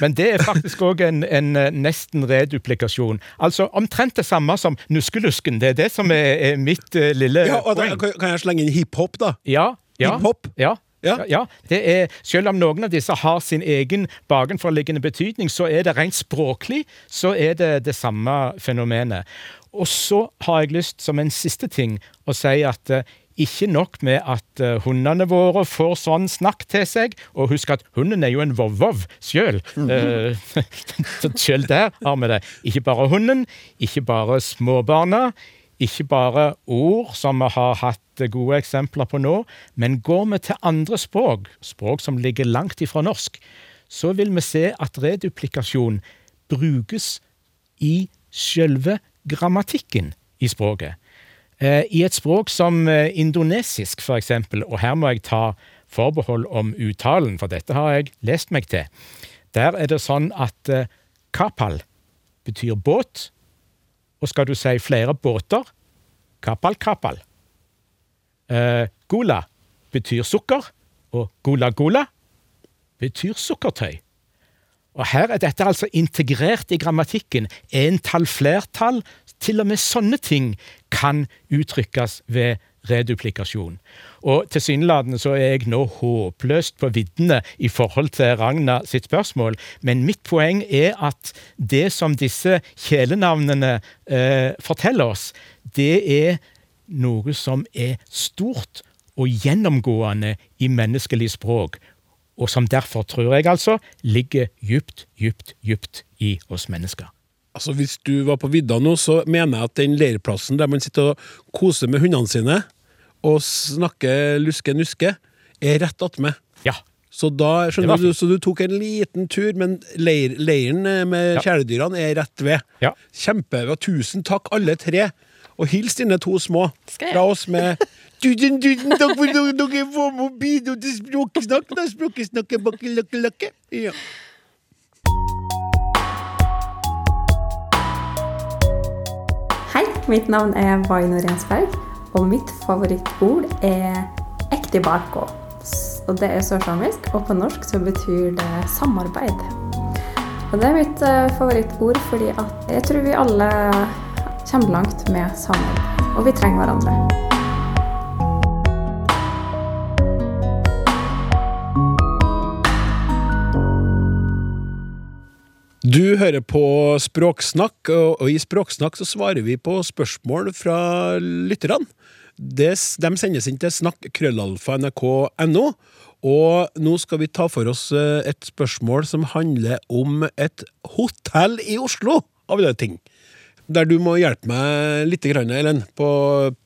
[0.01, 3.21] men det er faktisk òg en, en eh, nesten reduplikasjon.
[3.39, 5.61] Altså omtrent det samme som nuskelusken.
[5.61, 7.99] Det er det som er, er mitt uh, lille Ja, og da, poeng.
[8.01, 9.35] kan kan jeg slenge inn hiphop, da?
[9.47, 10.49] Ja, ja, Hiphop?
[10.57, 10.77] Ja.
[11.03, 11.19] Ja.
[11.29, 11.45] Ja.
[11.71, 15.95] det er, Selv om noen av disse har sin egen bakenforliggende betydning, så er det
[15.97, 19.27] rent språklig så er det det samme fenomenet.
[19.73, 23.07] Og så har jeg lyst, som en siste ting, å si at eh,
[23.39, 27.85] ikke nok med at eh, hundene våre får sånn snakk til seg, og husk at
[27.99, 29.61] hunden er jo en vov-vov sjøl.
[29.79, 30.49] Eh,
[31.23, 32.43] så sjøl der har vi det.
[32.69, 33.47] Ikke bare hunden,
[33.83, 35.31] ikke bare småbarna,
[35.79, 39.41] ikke bare ord som vi har hatt gode eksempler på nå,
[39.79, 43.39] men går vi til andre språk, språk som ligger langt ifra norsk,
[43.89, 46.03] så vil vi se at reduplikasjon
[46.51, 47.21] brukes
[47.79, 50.13] i selve grammatikken
[50.43, 50.99] i språket.
[51.59, 55.43] Eh, I et språk som eh, indonesisk, for eksempel, og her må jeg ta
[55.91, 58.87] forbehold om uttalen, for dette har jeg lest meg til.
[59.57, 60.87] Der er det sånn at eh,
[61.35, 61.81] kapal
[62.47, 63.31] betyr båt,
[64.23, 65.67] og skal du si flere båter,
[66.43, 67.19] kapal kapal.
[68.49, 69.43] Eh, gola
[69.93, 70.71] betyr sukker,
[71.17, 72.05] og gula-gula
[73.01, 73.99] betyr sukkertøy.
[74.99, 77.47] Og her er dette altså integrert i grammatikken.
[77.71, 79.03] Entall, flertall,
[79.39, 80.57] til og med sånne ting
[80.91, 83.77] kan uttrykkes ved reduplikasjon.
[84.27, 89.59] Og tilsynelatende så er jeg nå håpløst på viddene i forhold til Ragna sitt spørsmål,
[89.83, 95.31] men mitt poeng er at det som disse kjælenavnene eh, forteller oss,
[95.77, 96.39] det er
[96.89, 98.83] noe som er stort
[99.19, 101.79] og gjennomgående i menneskelig språk,
[102.39, 107.09] og som derfor, tror jeg altså, ligger djupt, djupt, djupt i oss mennesker.
[107.55, 110.81] Altså, Hvis du var på vidda nå, så mener jeg at den leirplassen der man
[110.81, 111.19] sitter og
[111.57, 112.61] koser med hundene sine
[113.27, 115.17] og snakker luske-nuske,
[115.59, 116.37] er rett attmed.
[116.63, 116.77] Ja.
[117.11, 121.03] Så da skjønner var du, så du tok en liten tur, men leir, leiren eh,
[121.09, 121.43] med Ja.
[121.43, 122.63] kjæledyrene er rett ved.
[122.85, 122.93] Ja.
[123.11, 123.75] Kjempebra.
[123.75, 125.09] Tusen takk, alle tre.
[125.59, 127.75] Og hils dine to små fra oss med
[128.23, 129.83] for at dere
[130.67, 131.77] med og til Språksnakk.
[131.77, 133.51] Da Språkesnakket bakke lakke lakke.
[133.73, 133.93] Ja.
[139.75, 141.75] Hei, mitt navn er Vaino Rensberg,
[142.15, 144.03] og mitt favorittord er
[144.53, 145.29] ektibarko.
[146.09, 149.45] Og det er sørsamisk, og på norsk så betyr det samarbeid.
[150.53, 153.51] Og det er mitt eh, favorittord fordi at jeg tror vi alle
[154.51, 157.38] kommer langt med samarbeid, og vi trenger hverandre.
[165.89, 166.61] Du hører på
[167.01, 171.87] Språksnakk, og i Språksnakk så svarer vi på spørsmål fra lytterne.
[172.37, 175.65] De sendes inn til snakk.krøllalfa.nrk.no.
[176.29, 180.65] Og nå skal vi ta for oss eh, et spørsmål som handler om et
[180.97, 182.21] hotell i Oslo,
[182.51, 182.99] av alle ting.
[183.69, 186.09] Der du må hjelpe meg litt, Ellen, på,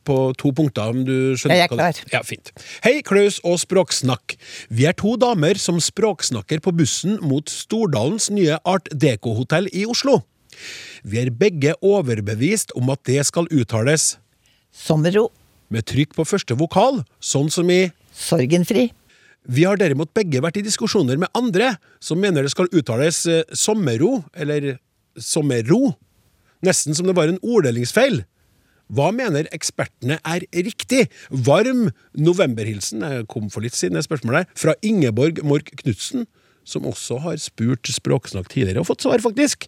[0.06, 0.92] på to punkter.
[0.94, 1.98] om du skjønner Jeg er klar.
[2.12, 2.52] Ja, fint.
[2.84, 4.36] Hei, Klaus og Språksnakk.
[4.70, 10.20] Vi er to damer som språksnakker på bussen mot Stordalens nye Art Deco-hotell i Oslo.
[11.02, 14.16] Vi er begge overbevist om at det skal uttales
[14.70, 15.32] Sommerro.
[15.74, 18.92] med trykk på første vokal, sånn som i Sorgenfri.
[19.42, 23.42] Vi har derimot begge vært i diskusjoner med andre som mener det skal uttales eh,
[23.50, 24.76] sommerro, eller
[25.18, 25.96] sommerro,
[26.66, 28.22] nesten som det var en orddelingsfeil.
[28.92, 31.06] Hva mener ekspertene er riktig?
[31.30, 36.26] Varm novemberhilsen jeg kom for litt siden det spørsmålet fra Ingeborg Mork Knutsen,
[36.64, 39.66] som også har spurt Språksnakk tidligere og fått svar, faktisk.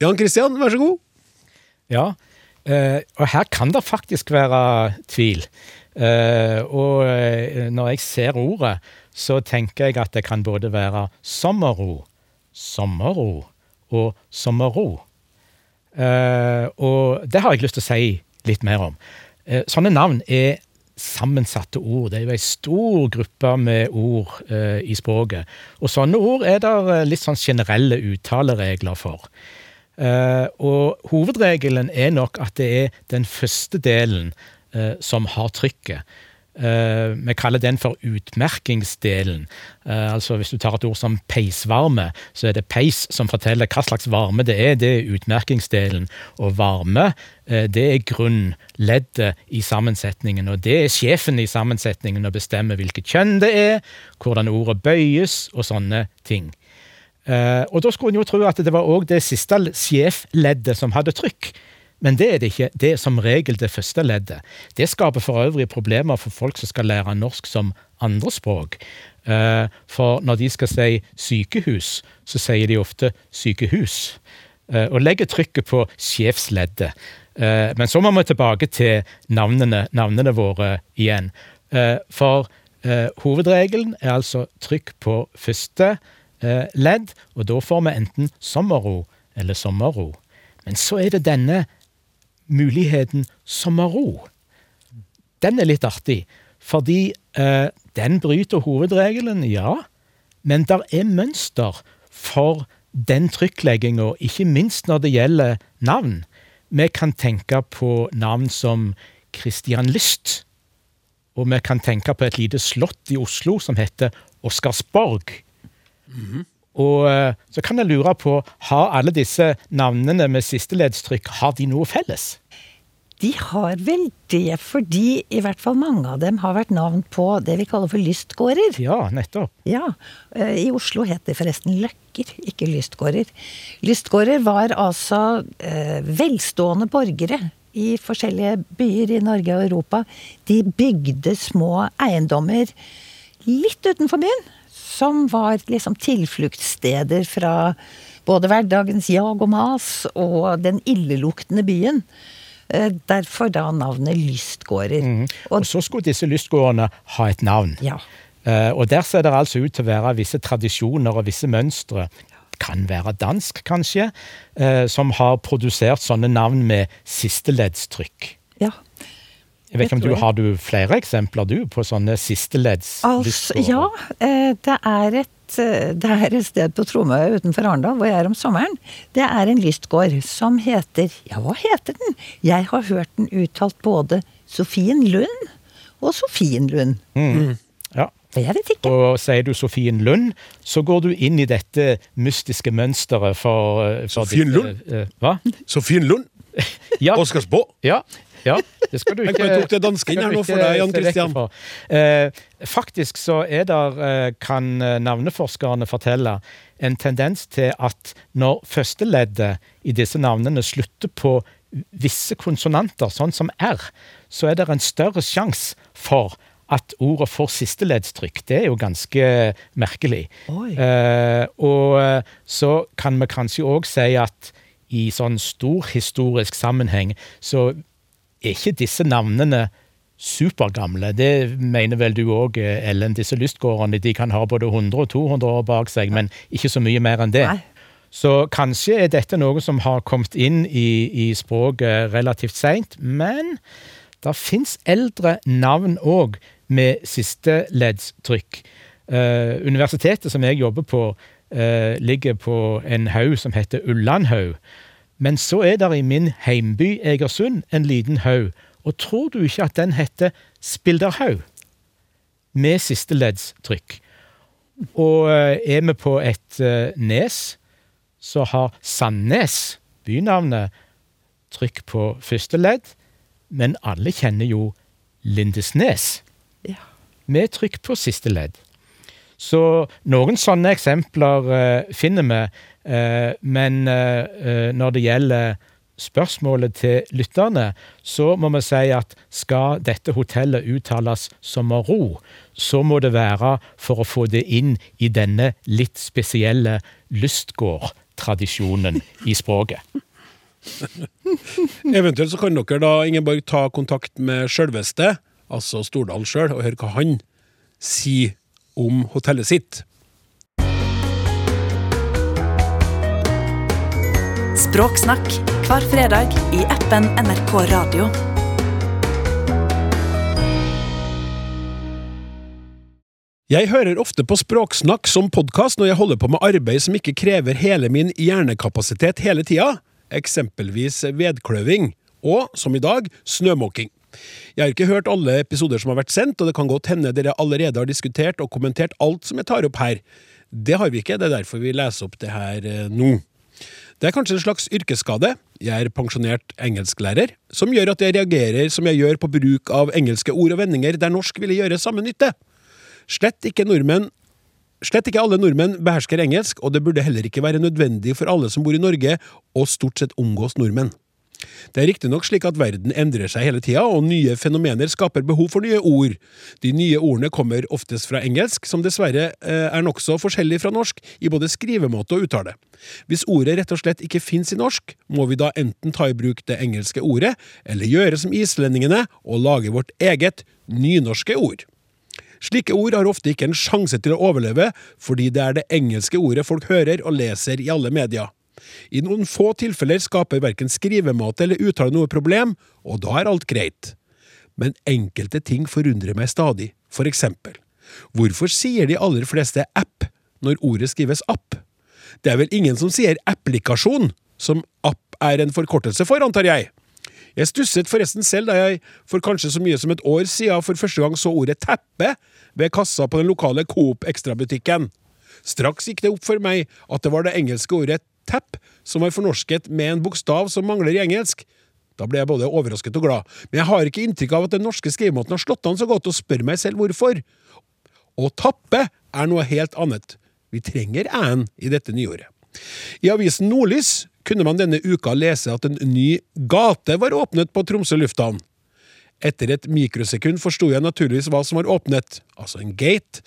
[0.00, 0.98] Jan Christian, vær så god.
[1.90, 2.06] Ja,
[2.68, 5.46] eh, og her kan det faktisk være tvil.
[5.96, 8.78] Eh, og eh, når jeg ser ordet,
[9.10, 12.04] så tenker jeg at det kan både være sommerro,
[12.52, 13.46] sommerro
[13.90, 15.09] og sommerro.
[15.98, 18.10] Eh, og det har jeg lyst til å si
[18.48, 18.98] litt mer om.
[19.46, 20.60] Eh, sånne navn er
[21.00, 22.10] sammensatte ord.
[22.12, 25.48] Det er jo ei stor gruppe med ord eh, i språket.
[25.80, 29.30] Og sånne ord er det litt sånn generelle uttaleregler for.
[30.00, 34.30] Og hovedregelen er nok at det er den første delen
[35.04, 36.08] som har trykket.
[36.58, 39.46] Eh, vi kaller den for utmerkingsdelen.
[39.86, 43.70] Uh, altså Hvis du tar et ord som peisvarme, så er det peis som forteller
[43.70, 44.74] hva slags varme det er.
[44.74, 46.08] Det er utmerkingsdelen.
[46.38, 47.12] Og varme,
[47.50, 50.48] uh, det er grunnleddet i sammensetningen.
[50.48, 53.80] Og det er sjefen i sammensetningen å bestemme hvilket kjønn det er,
[54.18, 56.50] hvordan ordet bøyes, og sånne ting.
[57.30, 61.12] Og da skulle en jo tro at det var òg det siste sjefleddet som hadde
[61.14, 61.52] trykk.
[62.00, 62.70] Men det er det ikke.
[62.80, 64.40] Det er som regel det første leddet.
[64.76, 68.78] Det skaper for øvrig problemer for folk som skal lære norsk som andrespråk.
[69.28, 74.18] Eh, for når de skal si sykehus, så sier de ofte sykehus.
[74.72, 76.96] Eh, og legger trykket på sjefsleddet.
[77.36, 81.30] Eh, men så må vi tilbake til navnene, navnene våre igjen.
[82.10, 82.48] For
[83.22, 85.92] hovedregelen er altså trykk på første
[86.74, 89.04] ledd, og da får vi enten sommerro
[89.38, 90.08] eller sommerro.
[90.64, 91.60] Men så er det denne
[92.50, 94.26] muligheten sommerro.
[95.40, 96.24] Den er litt artig,
[96.60, 99.78] fordi eh, den bryter hovedregelen, ja,
[100.42, 101.80] men der er mønster
[102.10, 106.24] for den trykklegginga, ikke minst når det gjelder navn.
[106.70, 108.92] Vi kan tenke på navn som
[109.36, 110.44] Christian Lyst,
[111.38, 114.10] og vi kan tenke på et lite slott i Oslo som heter
[114.42, 115.30] Oscarsborg.
[116.78, 118.38] Og eh, så kan jeg lure på,
[118.70, 122.36] har alle disse navnene med sisteledstrykk, har de noe felles?
[123.20, 127.26] De har vel det, fordi i hvert fall mange av dem har vært navn på
[127.44, 128.78] det vi kaller for lystgårder.
[128.80, 129.52] Ja, nettopp.
[129.68, 129.92] Ja,
[130.32, 133.28] eh, I Oslo het det forresten løkker, ikke lystgårder.
[133.84, 137.42] Lystgårder var altså eh, velstående borgere
[137.76, 140.02] i forskjellige byer i Norge og Europa.
[140.48, 142.72] De bygde små eiendommer
[143.44, 144.48] litt utenfor byen,
[145.00, 147.54] som var liksom tilfluktssteder fra
[148.28, 152.02] både hverdagens jag og mas og den illeluktende byen.
[152.70, 155.26] Eh, Derfor da navnet lystgårder.
[155.50, 157.76] Og så skulle disse lystgårdene ha et navn.
[157.82, 157.98] Ja.
[158.44, 162.08] Eh, og der ser det altså ut til å være visse tradisjoner og visse mønstre.
[162.60, 164.10] Kan være dansk, kanskje,
[164.56, 168.34] eh, som har produsert sånne navn med sisteledstrykk.
[168.60, 168.72] Ja.
[169.70, 170.14] Jeg vet ikke om du.
[170.18, 173.84] Har du flere eksempler du på sånne sisteledds Altså, ja,
[174.18, 178.18] eh, det er et eh, det er et sted på Tromøya utenfor Arendal hvor jeg
[178.18, 178.74] er om sommeren.
[179.14, 182.16] Det er en lystgård som heter Ja, hva heter den?
[182.42, 185.50] Jeg har hørt den uttalt både Sofienlund
[186.02, 186.96] og Sofienlund.
[187.94, 188.06] Ja.
[188.36, 188.90] Jeg vet ikke.
[188.90, 190.28] Og sier du Sofien Lund,
[190.62, 194.82] så går du inn i dette mystiske mønsteret for, eh, for Sofien ditt, Lund?
[194.86, 195.32] eh, Hva?
[195.66, 196.26] Sofien Lund,
[197.02, 197.72] Ja, Oscarsborg?
[197.86, 198.02] ja,
[198.48, 198.58] ja.
[198.90, 201.36] Det skal du ikke jeg tok det danske inn her nå for deg, Jan Christian.
[201.94, 206.38] Eh, faktisk så er der, eh, kan eh, navneforskerne fortelle,
[206.80, 211.38] en tendens til at når førsteleddet i disse navnene slutter på
[211.92, 213.90] visse konsonanter, sånn som R,
[214.32, 216.34] så er det en større sjanse for
[216.70, 218.42] at ordet får sisteleddstrykk.
[218.46, 219.22] Det er jo ganske
[219.78, 220.24] merkelig.
[220.50, 220.72] Oi.
[220.74, 224.52] Eh, og så kan vi kanskje òg si at
[224.90, 227.70] i sånn stor historisk sammenheng så
[228.44, 229.68] er ikke disse navnene
[230.20, 231.12] supergamle.
[231.16, 233.16] Det mener vel du òg, Ellen.
[233.16, 236.82] Disse lystgårdene de kan ha både 100 og 200 år bak seg, men ikke så
[236.84, 237.46] mye mer enn det.
[237.48, 237.60] Nei.
[238.10, 243.54] Så kanskje er dette noe som har kommet inn i, i språket relativt seint, men
[244.24, 246.36] det fins eldre navn òg
[246.68, 248.60] med sisteleddstrykk.
[249.10, 251.02] Eh, universitetet som jeg jobber på,
[251.54, 254.54] eh, ligger på en haug som heter Ullandhaug.
[255.20, 258.50] Men så er der i min heimby Egersund en liten haug,
[258.84, 261.42] og tror du ikke at den heter Spilderhaug?
[262.56, 263.98] Med siste leddstrykk.
[264.96, 267.58] Og eh, er vi på et eh, nes,
[268.20, 269.76] så har Sandnes,
[270.08, 270.72] bynavnet,
[271.52, 272.94] trykk på første ledd,
[273.50, 274.70] men alle kjenner jo
[275.22, 276.22] Lindesnes,
[276.68, 276.80] Ja.
[277.26, 278.56] med trykk på siste ledd.
[279.40, 282.40] Så noen sånne eksempler eh, finner vi,
[283.40, 285.58] men eh, eh, når det gjelder
[286.00, 287.72] spørsmålet til lytterne,
[288.02, 292.20] så må vi si at skal dette hotellet uttales som ro,
[292.52, 296.78] så må det være for å få det inn i denne litt spesielle
[297.12, 299.84] lystgårdtradisjonen i språket.
[302.00, 305.16] Eventuelt så kan dere da, Ingeborg, ta kontakt med sjølveste,
[305.52, 307.18] altså Stordal sjøl, og høre hva han
[307.80, 308.36] sier
[308.78, 309.84] om hotellet sitt.
[314.70, 315.24] Språksnakk
[315.66, 318.04] hver fredag i appen NRK Radio.
[323.50, 327.16] Jeg hører ofte på Språksnakk som podkast når jeg holder på med arbeid som ikke
[327.18, 329.80] krever hele min hjernekapasitet hele tida,
[330.14, 331.90] eksempelvis vedkløving,
[332.22, 333.90] og, som i dag, snømåking.
[334.54, 337.10] Jeg har ikke hørt alle episoder som har vært sendt, og det kan godt hende
[337.16, 339.98] dere allerede har diskutert og kommentert alt som jeg tar opp her.
[340.54, 343.16] Det har vi ikke, det er derfor vi leser opp det her eh, nå.
[344.00, 348.70] Det er kanskje en slags yrkesskade, jeg er pensjonert engelsklærer, som gjør at jeg reagerer
[348.72, 352.00] som jeg gjør på bruk av engelske ord og vendinger der norsk ville gjøre samme
[352.06, 352.30] nytte.
[353.10, 354.08] Slett ikke nordmenn
[354.80, 358.48] Slett ikke alle nordmenn behersker engelsk, og det burde heller ikke være nødvendig for alle
[358.48, 359.18] som bor i Norge,
[359.52, 360.88] å stort sett omgås nordmenn.
[361.74, 365.50] Det er riktignok slik at verden endrer seg hele tida, og nye fenomener skaper behov
[365.54, 366.16] for nye ord.
[366.64, 371.02] De nye ordene kommer oftest fra engelsk, som dessverre eh, er nokså forskjellig fra norsk
[371.20, 372.56] i både skrivemåte og uttale.
[373.10, 376.16] Hvis ordet rett og slett ikke fins i norsk, må vi da enten ta i
[376.16, 377.34] bruk det engelske ordet,
[377.64, 381.66] eller gjøre som islendingene og lage vårt eget nynorske ord.
[382.40, 386.18] Slike ord har ofte ikke en sjanse til å overleve, fordi det er det engelske
[386.18, 388.30] ordet folk hører og leser i alle media.
[388.90, 393.46] I noen få tilfeller skaper verken skrivemåte eller uttale noe problem, og da er alt
[393.50, 393.94] greit.
[394.60, 396.72] Men enkelte ting forundrer meg stadig.
[396.92, 397.54] For eksempel,
[398.16, 400.08] hvorfor sier de aller fleste app
[400.44, 401.56] når ordet skrives app?
[402.24, 406.70] Det er vel ingen som sier applikasjon, som app er en forkortelse for, antar jeg?
[407.38, 410.78] Jeg stusset forresten selv da jeg for kanskje så mye som et år siden for
[410.78, 412.14] første gang så ordet teppe
[412.58, 414.88] ved kassa på den lokale Coop Extra-butikken.
[415.46, 419.14] Straks gikk det opp for meg at det var det engelske ordet tap som var
[419.14, 421.44] fornorsket med en bokstav som mangler i engelsk.
[422.00, 424.64] Da ble jeg både overrasket og glad, men jeg har ikke inntrykk av at den
[424.64, 427.20] norske skrivemåten har slått an så godt, og spør meg selv hvorfor.
[428.16, 430.16] Å tappe er noe helt annet.
[430.50, 432.28] Vi trenger æ-en i dette nyordet.
[433.04, 436.18] I avisen Nordlys kunne man denne uka lese at en ny
[436.50, 438.40] gate var åpnet på Tromsø lufthavn.
[439.20, 443.20] Etter et mikrosekund forsto jeg naturligvis hva som var åpnet, altså en gate.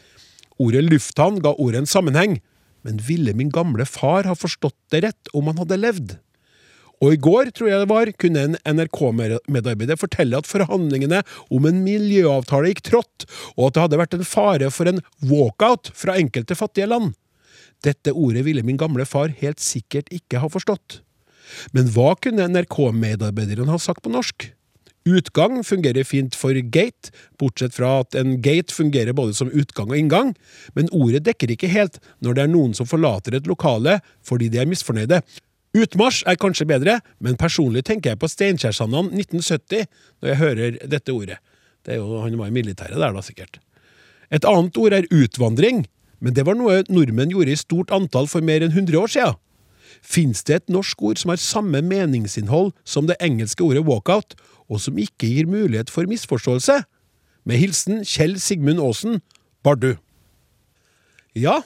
[0.61, 2.39] Ordet lufthavn ga ordet en sammenheng,
[2.83, 6.15] men ville min gamle far ha forstått det rett om han hadde levd?
[7.03, 11.19] Og i går, tror jeg det var, kunne en NRK-medarbeider fortelle at forhandlingene
[11.51, 13.25] om en miljøavtale gikk trått,
[13.57, 17.11] og at det hadde vært en fare for en walkout fra enkelte fattige land.
[17.83, 21.01] Dette ordet ville min gamle far helt sikkert ikke ha forstått.
[21.75, 24.47] Men hva kunne NRK-medarbeideren ha sagt på norsk?
[25.03, 29.99] Utgang fungerer fint for gate, bortsett fra at en gate fungerer både som utgang og
[29.99, 30.29] inngang,
[30.77, 34.61] men ordet dekker ikke helt når det er noen som forlater et lokale fordi de
[34.61, 35.19] er misfornøyde.
[35.73, 39.87] Utmarsj er kanskje bedre, men personlig tenker jeg på Steinkjersandene 1970
[40.21, 41.39] når jeg hører dette ordet.
[41.83, 43.59] Det er jo, Han var i militæret der, da, sikkert.
[44.31, 45.83] Et annet ord er utvandring,
[46.23, 49.39] men det var noe nordmenn gjorde i stort antall for mer enn 100 år siden.
[50.03, 54.37] Fins det et norsk ord som har samme meningsinnhold som det engelske ordet walkout,
[54.73, 56.81] og som ikke gir mulighet for misforståelse?
[57.45, 59.21] Med hilsen Kjell Sigmund Aasen,
[59.63, 59.93] Bardu.
[61.37, 61.61] Ja,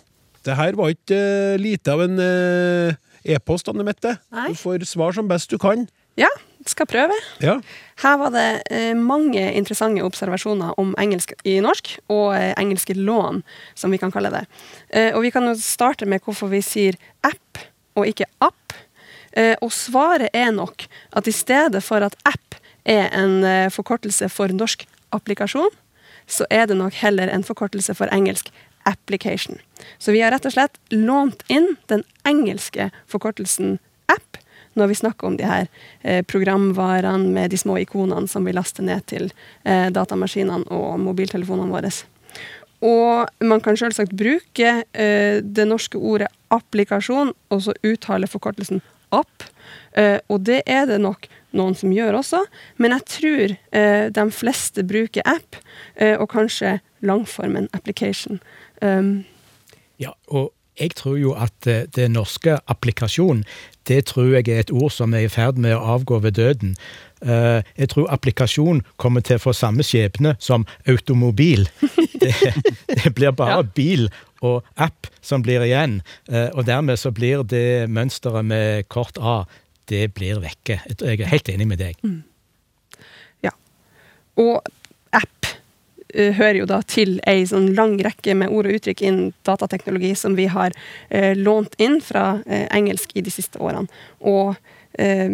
[0.45, 2.97] det her var ikke uh, lite av en uh,
[3.27, 4.17] e-post, Anne Mette.
[4.33, 4.51] Nei.
[4.51, 5.85] Du får svar som best du kan.
[6.17, 6.29] Ja,
[6.65, 7.15] skal prøve.
[7.43, 7.59] Ja.
[8.01, 13.43] Her var det eh, mange interessante observasjoner om engelsk i norsk, og eh, engelske lån,
[13.77, 14.43] som vi kan kalle det.
[14.89, 16.97] Eh, og vi kan jo starte med hvorfor vi sier
[17.27, 17.61] app
[17.97, 18.75] og ikke app.
[19.37, 22.57] Eh, og svaret er nok at i stedet for at app
[22.87, 25.71] er en eh, forkortelse for norsk applikasjon,
[26.27, 28.51] så er det nok heller en forkortelse for engelsk
[28.87, 29.59] application.
[29.99, 33.77] Så vi har rett og slett lånt inn den engelske forkortelsen
[34.11, 34.39] app
[34.77, 35.65] når vi snakker om de her
[36.01, 39.31] eh, programvarene med de små ikonene som vi laster ned til
[39.63, 41.91] eh, datamaskinene og mobiltelefonene våre.
[42.85, 48.83] Og man kan selvsagt bruke eh, det norske ordet applikasjon, og så uttale forkortelsen
[49.15, 49.47] app.
[49.97, 51.25] Eh, og det er det nok
[51.57, 52.43] noen som gjør også,
[52.77, 55.57] men jeg tror eh, de fleste bruker app,
[55.95, 58.39] eh, og kanskje langformen application.
[58.81, 59.25] Um,
[59.99, 63.43] Ja, og jeg tror jo at eh, det norske applikasjon,
[63.89, 66.75] det tror jeg er et ord som er i ferd med å avgå ved døden.
[67.25, 71.67] Eh, Jeg tror applikasjon kommer til å få samme skjebne som automobil.
[72.17, 72.33] Det,
[72.89, 73.61] det blir bare Ja.
[73.77, 74.07] bil
[74.41, 75.99] og app som blir igjen,
[76.29, 79.45] eh, og dermed så blir det mønsteret med kort A,
[79.87, 80.81] det blir vekke.
[80.87, 82.01] Jeg er helt enig med deg.
[84.37, 84.61] Og
[85.15, 85.49] app
[86.13, 90.13] eh, hører jo da til ei sånn lang rekke med ord og uttrykk innen datateknologi
[90.19, 90.75] som vi har
[91.09, 93.87] eh, lånt inn fra eh, engelsk i de siste årene.
[94.21, 94.53] Og
[95.01, 95.31] eh,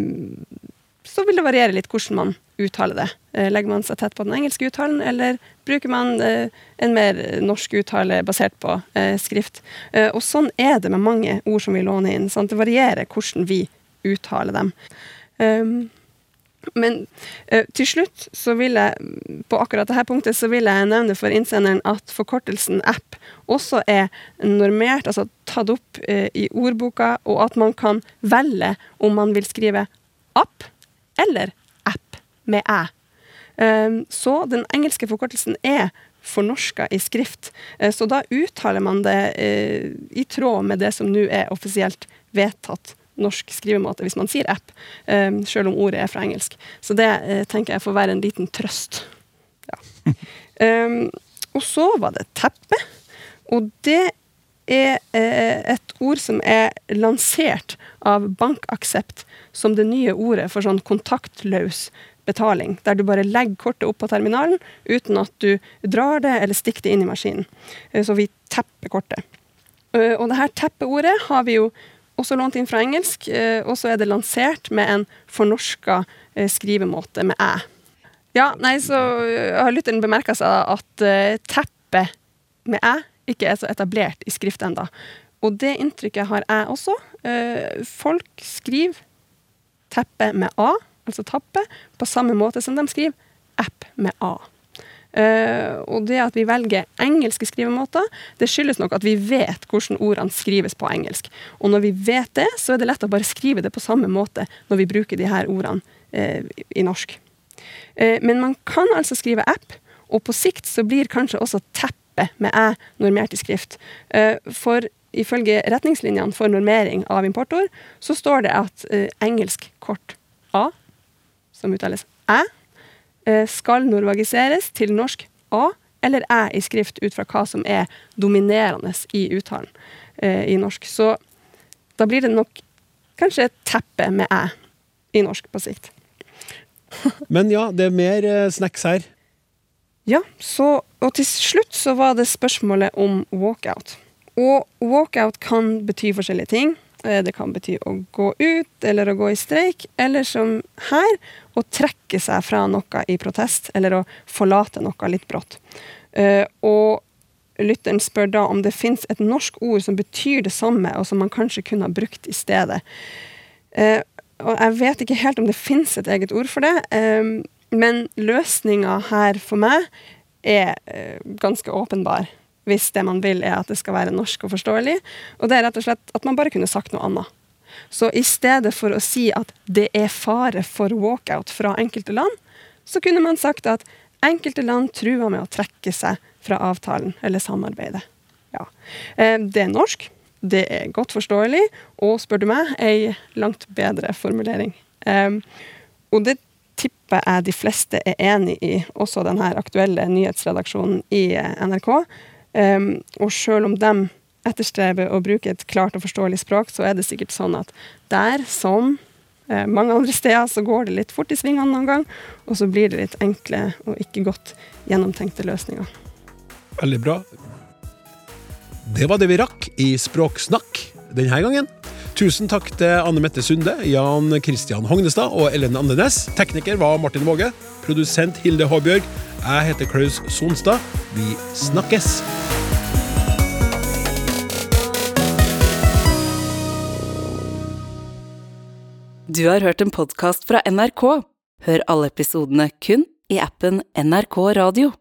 [1.04, 3.10] så vil det variere litt hvordan man uttaler det.
[3.36, 5.36] Eh, legger man seg tett på den engelske uttalen, eller
[5.68, 6.48] bruker man eh,
[6.80, 8.78] en mer norsk uttale basert på
[9.20, 9.62] skrift?
[10.14, 12.28] Og sånn er det med mange ord som vi låner inn.
[12.32, 12.52] Sant?
[12.52, 13.64] Det varierer hvordan vi
[14.04, 14.72] uttaler dem.
[15.42, 15.92] Um,
[16.80, 17.04] men
[17.48, 21.34] eh, til slutt så vil jeg på akkurat dette punktet så vil jeg nevne for
[21.34, 23.18] innsenderen at forkortelsen app
[23.52, 24.08] også er
[24.40, 28.74] normert, altså tatt opp eh, i ordboka, og at man kan velge
[29.04, 29.86] om man vil skrive
[30.40, 30.68] app
[31.20, 31.54] eller
[31.90, 32.82] app med æ.
[33.54, 35.92] Um, så den engelske forkortelsen er
[36.24, 37.52] fornorska i skrift.
[37.78, 39.20] Eh, så da uttaler man det
[40.16, 44.74] i tråd med det som nå er offisielt vedtatt norsk skrivemåte, hvis man sier app,
[45.06, 46.58] eh, selv om ordet er fra engelsk.
[46.82, 49.04] Så det eh, tenker jeg får være en liten trøst.
[49.70, 49.80] Ja.
[50.60, 51.08] Um,
[51.58, 52.80] og så var det teppe,
[53.54, 54.14] og det
[54.72, 57.76] er eh, et ord som er lansert
[58.08, 61.90] av BankAksept som det nye ordet for sånn kontaktløs
[62.24, 66.56] betaling, der du bare legger kortet opp på terminalen uten at du drar det eller
[66.56, 67.44] stikker det inn i maskinen.
[67.92, 69.28] Så vi tepper kortet.
[69.92, 71.66] Og det her teppeordet har vi jo
[72.24, 76.02] også lånt inn fra engelsk, eh, og så er det lansert med en fornorska
[76.34, 77.54] eh, skrivemåte med æ.
[78.34, 78.98] Ja, nei, så
[79.28, 81.08] eh, har lytteren bemerka seg at
[81.52, 82.16] teppet
[82.70, 84.88] med æ ikke er så etablert i skrift enda.
[85.44, 86.96] Og det inntrykket har jeg også.
[87.88, 88.98] Folk skriver
[89.94, 90.74] teppe med a,
[91.08, 91.64] altså tappe,
[92.00, 93.16] på samme måte som de skriver
[93.62, 94.36] app med a.
[95.14, 98.06] Eh, og det at vi velger engelske skrivemåter,
[98.42, 101.30] det skyldes nok at vi vet hvordan ordene skrives på engelsk.
[101.62, 104.10] Og når vi vet det, så er det lett å bare skrive det på samme
[104.10, 106.42] måte når vi bruker de her ordene eh,
[106.74, 107.14] i norsk.
[107.96, 109.78] Eh, men man kan altså skrive app,
[110.10, 113.80] og på sikt så blir kanskje også teppe med æ normert i skrift.
[114.54, 114.86] For
[115.18, 118.86] ifølge retningslinjene for normering av importord, så står det at
[119.26, 120.14] engelsk kort
[120.54, 120.68] A,
[121.58, 122.44] som uttales æ,
[123.48, 125.70] skal norvagiseres til norsk A
[126.04, 127.88] eller æ i skrift ut fra hva som er
[128.20, 129.70] dominerende i uttalen
[130.18, 130.86] eh, i norsk.
[130.86, 131.16] Så
[132.00, 132.62] da blir det nok
[133.20, 134.46] kanskje et teppe med æ
[135.14, 135.92] i norsk på sikt.
[137.34, 139.08] Men ja, det er mer eh, snacks her.
[140.10, 143.96] Ja, så, og til slutt så var det spørsmålet om walkout.
[144.36, 146.74] Og walkout kan bety forskjellige ting.
[147.04, 151.18] Eh, Det kan bety å gå ut, eller å gå i streik, eller som her,
[151.56, 155.60] å trekke seg fra noe i protest, eller å forlate noe litt brått.
[156.14, 157.04] Eh, Og
[157.60, 161.20] lytteren spør da om det fins et norsk ord som betyr det samme, og som
[161.20, 162.82] man kanskje kunne ha brukt i stedet.
[163.76, 164.02] Eh,
[164.40, 166.82] og jeg vet ikke helt om det fins et eget ord for det,
[167.72, 169.86] men løsninga her for meg
[170.44, 170.76] er
[171.40, 172.28] ganske åpenbar.
[172.70, 174.98] Hvis det man vil er at det skal være norsk og forståelig.
[175.42, 177.32] Og det er rett og slett at man bare kunne sagt noe annet.
[177.90, 182.40] Så i stedet for å si at det er fare for walkout fra enkelte land,
[182.86, 183.86] så kunne man sagt at
[184.24, 188.04] enkelte land truer med å trekke seg fra avtalen eller samarbeidet.
[188.54, 188.68] Ja.
[189.18, 190.10] Eh, det er norsk,
[190.42, 191.64] det er godt forståelig,
[192.04, 194.74] og spør du meg, ei langt bedre formulering.
[195.08, 195.40] Eh,
[196.14, 196.38] og det
[196.80, 201.56] tipper jeg de fleste er enig i, også denne aktuelle nyhetsredaksjonen i eh,
[202.54, 203.02] NRK.
[203.20, 203.94] Og selv om de
[204.48, 207.72] etterstreber å bruke et klart og forståelig språk, så er det sikkert sånn at
[208.12, 208.98] der, som
[209.48, 212.06] mange andre steder, så går det litt fort i svingene noen gang,
[212.48, 214.54] og så blir det litt enkle og ikke godt
[214.90, 215.88] gjennomtenkte løsninger.
[216.80, 217.18] Veldig bra.
[218.96, 220.80] Det var det vi rakk i Språksnakk
[221.16, 221.70] denne gangen.
[222.18, 226.24] Tusen takk til Anne Mette Sunde, Jan Christian Hognestad og Ellen Andenes.
[226.38, 227.52] Tekniker var Martin Våge.
[227.84, 229.04] Produsent Hilde Håbjørg.
[229.44, 230.80] Jeg heter Klaus Sonstad.
[231.18, 232.22] Vi snakkes!
[239.28, 241.04] Du har hørt en podkast fra NRK.
[241.68, 243.04] Hør alle episodene kun
[243.34, 244.94] i appen NRK Radio.